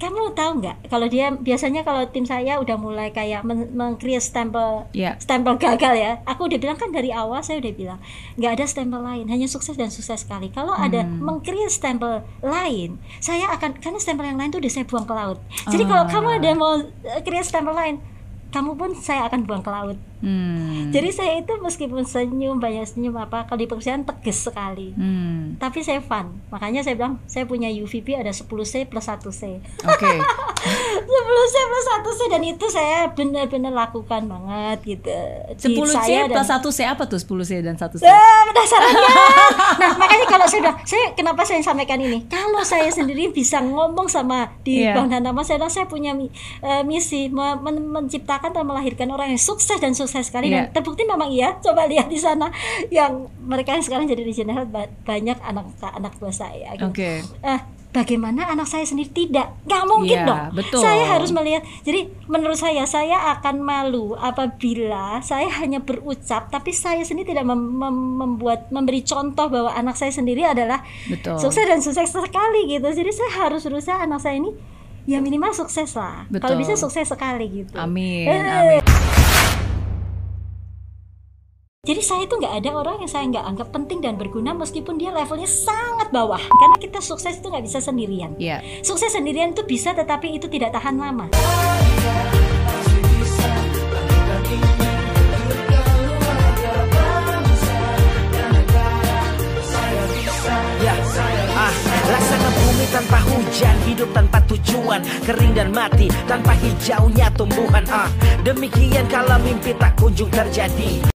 kamu 0.00 0.32
tahu 0.32 0.50
nggak 0.58 0.88
kalau 0.88 1.06
dia 1.06 1.28
biasanya 1.30 1.80
kalau 1.80 2.02
tim 2.06 2.24
saya 2.24 2.56
udah 2.56 2.74
mulai 2.74 3.08
kayak 3.10 3.40
men- 3.42 3.68
meng-create 3.70 4.18
stempel 4.20 4.88
Iya. 4.90 5.14
stempel 5.16 5.54
gagal 5.56 5.94
ya 5.94 6.12
aku 6.24 6.48
udah 6.48 6.56
bilang 6.56 6.74
kan 6.74 6.88
dari 6.88 7.12
awal 7.12 7.38
saya 7.38 7.60
udah 7.60 7.72
bilang 7.72 8.00
nggak 8.34 8.52
ada 8.52 8.64
stempel 8.64 8.98
lain 8.98 9.28
hanya 9.28 9.44
sukses 9.44 9.74
dan 9.74 9.88
sukses 9.88 10.16
sekali 10.18 10.48
kalau 10.48 10.72
ada 10.72 11.02
Hmm. 11.02 11.20
meng-create 11.20 11.68
stempel 11.70 12.12
lain 12.40 12.96
saya 13.18 13.46
akan 13.50 13.76
karena 13.76 13.98
stempel 13.98 14.24
yang 14.24 14.34
lain 14.34 14.48
tuh 14.48 14.58
udah 14.58 14.72
saya 14.72 14.84
buang 14.84 15.04
ke 15.04 15.12
laut 15.12 15.38
jadi 15.66 15.84
kalau 15.84 16.04
Ah. 16.04 16.10
kamu 16.10 16.28
ada 16.34 16.50
mau 16.54 16.72
eh, 16.80 17.20
create 17.20 17.44
stempel 17.44 17.72
lain 17.72 18.00
kamu 18.50 18.74
pun 18.74 18.90
saya 18.92 19.24
akan 19.24 19.40
buang 19.42 19.60
ke 19.60 19.70
laut 19.70 19.98
Hmm. 20.20 20.92
jadi 20.92 21.08
saya 21.08 21.32
itu 21.40 21.48
meskipun 21.56 22.04
senyum 22.04 22.60
banyak 22.60 22.84
senyum 22.84 23.16
apa 23.16 23.48
kalau 23.48 23.56
di 23.56 23.64
perusahaan 23.64 24.04
tegas 24.04 24.44
sekali 24.44 24.92
Hmm. 24.92 25.56
tapi 25.56 25.80
saya 25.80 25.98
fun 25.98 26.28
makanya 26.48 26.82
saya 26.82 26.92
bilang 26.94 27.16
saya 27.24 27.42
punya 27.42 27.66
UVP 27.66 28.12
ada 28.12 28.28
10C 28.28 28.84
plus 28.84 29.06
1C 29.06 29.64
Oke. 29.80 30.12
10C 31.02 31.54
plus 31.62 31.86
1C 31.90 32.20
dan 32.28 32.42
itu 32.42 32.66
saya 32.66 33.08
benar-benar 33.08 33.70
lakukan 33.70 34.22
banget 34.24 34.78
gitu 34.86 35.16
Di 35.54 35.74
10 35.74 35.84
C 35.84 35.94
saya 35.94 36.20
dan- 36.24 36.34
plus 36.34 36.48
1 36.48 36.70
C 36.70 36.80
apa 36.84 37.02
tuh 37.04 37.18
10 37.18 37.42
C 37.42 37.52
dan 37.60 37.74
1 37.74 37.90
C? 37.92 38.02
Eh, 38.02 38.12
penasarannya. 38.46 39.12
nah, 39.80 39.90
makanya 39.96 40.26
kalau 40.26 40.46
saya 40.46 40.60
bilang, 40.62 40.78
saya 40.82 41.04
kenapa 41.12 41.42
saya 41.42 41.60
sampaikan 41.60 41.98
ini? 41.98 42.24
Kalau 42.26 42.60
saya 42.62 42.88
sendiri 42.88 43.28
bisa 43.28 43.58
ngomong 43.58 44.06
sama 44.06 44.52
di 44.60 44.80
Iya. 44.80 44.94
Bang 44.94 45.08
Danama, 45.08 45.40
saya 45.40 45.60
saya 45.68 45.84
punya 45.84 46.12
eh, 46.12 46.82
misi 46.82 47.28
me- 47.28 47.58
men- 47.58 47.84
menciptakan 47.86 48.50
dan 48.50 48.64
melahirkan 48.64 49.08
orang 49.08 49.30
yang 49.30 49.40
sukses 49.40 49.76
dan 49.76 49.92
sukses 49.92 50.24
sekali 50.24 50.48
Iya. 50.48 50.68
dan 50.68 50.74
terbukti 50.74 51.04
memang 51.04 51.28
iya. 51.28 51.58
Coba 51.58 51.84
lihat 51.84 52.06
di 52.06 52.16
sana 52.16 52.48
yang 52.88 53.10
mereka 53.40 53.72
yang 53.72 53.82
sekarang 53.82 54.04
jadi 54.04 54.20
regional 54.20 54.64
ba- 54.64 54.88
banyak 55.02 55.36
anak 55.40 55.66
anak 55.80 56.12
buah 56.16 56.32
saya. 56.32 56.72
gitu. 56.74 56.86
Oke. 56.86 57.10
Eh, 57.22 57.60
bagaimana 57.90 58.46
anak 58.46 58.70
saya 58.70 58.86
sendiri 58.86 59.10
tidak 59.10 59.50
nggak 59.66 59.82
mungkin 59.90 60.18
Iya, 60.22 60.26
dong 60.26 60.40
betul. 60.54 60.78
saya 60.78 61.04
harus 61.10 61.34
melihat 61.34 61.66
jadi 61.82 62.06
menurut 62.30 62.54
saya 62.54 62.86
saya 62.86 63.34
akan 63.34 63.58
malu 63.58 64.14
apabila 64.14 65.18
saya 65.26 65.50
hanya 65.58 65.82
berucap 65.82 66.54
tapi 66.54 66.70
saya 66.70 67.02
sendiri 67.02 67.34
tidak 67.34 67.50
mem- 67.50 67.74
mem- 67.74 68.14
membuat 68.14 68.70
memberi 68.70 69.02
contoh 69.02 69.50
bahwa 69.50 69.74
anak 69.74 69.98
saya 69.98 70.14
sendiri 70.14 70.46
adalah 70.46 70.86
Betul. 71.10 71.42
sukses 71.42 71.66
dan 71.66 71.82
sukses 71.82 72.14
sekali 72.14 72.70
gitu 72.70 72.86
jadi 72.86 73.10
saya 73.10 73.30
harus 73.46 73.66
berusaha 73.66 73.98
anak 73.98 74.22
saya 74.22 74.38
ini 74.38 74.54
ya 75.10 75.18
minimal 75.18 75.50
sukses 75.50 75.90
lah 75.98 76.30
kalau 76.38 76.54
Betul. 76.54 76.62
bisa 76.62 76.78
sukses 76.78 77.10
sekali 77.10 77.66
gitu 77.66 77.74
Amin. 77.74 78.30
Eh, 78.30 78.38
Amin. 78.38 78.82
Jadi 81.80 82.04
saya 82.04 82.28
itu 82.28 82.36
nggak 82.36 82.60
ada 82.60 82.70
orang 82.76 82.96
yang 83.00 83.10
saya 83.10 83.24
nggak 83.26 83.40
anggap 83.40 83.68
penting 83.72 83.98
dan 83.98 84.14
berguna 84.14 84.52
meskipun 84.52 84.94
dia 84.94 85.10
levelnya 85.10 85.48
sangat 85.48 85.99
bawah 86.10 86.42
karena 86.42 86.76
kita 86.82 86.98
sukses 86.98 87.38
itu 87.38 87.46
nggak 87.46 87.64
bisa 87.64 87.78
sendirian 87.78 88.34
Iya. 88.36 88.60
sukses 88.82 89.14
sendirian 89.14 89.54
itu 89.54 89.62
bisa 89.64 89.94
tetapi 89.94 90.36
itu 90.36 90.46
tidak 90.50 90.74
tahan 90.74 90.98
lama 90.98 91.30
Ya, 100.80 100.96
ah, 101.52 101.72
laksana 102.08 102.48
bumi 102.56 102.86
tanpa 102.88 103.20
hujan, 103.20 103.76
hidup 103.84 104.08
tanpa 104.16 104.40
tujuan, 104.48 105.04
kering 105.28 105.52
dan 105.52 105.68
mati 105.76 106.08
tanpa 106.24 106.56
hijaunya 106.56 107.28
tumbuhan. 107.36 107.84
Ah, 107.92 108.08
demikian 108.40 109.04
kalau 109.12 109.36
mimpi 109.44 109.76
tak 109.76 109.92
kunjung 110.00 110.32
terjadi. 110.32 111.04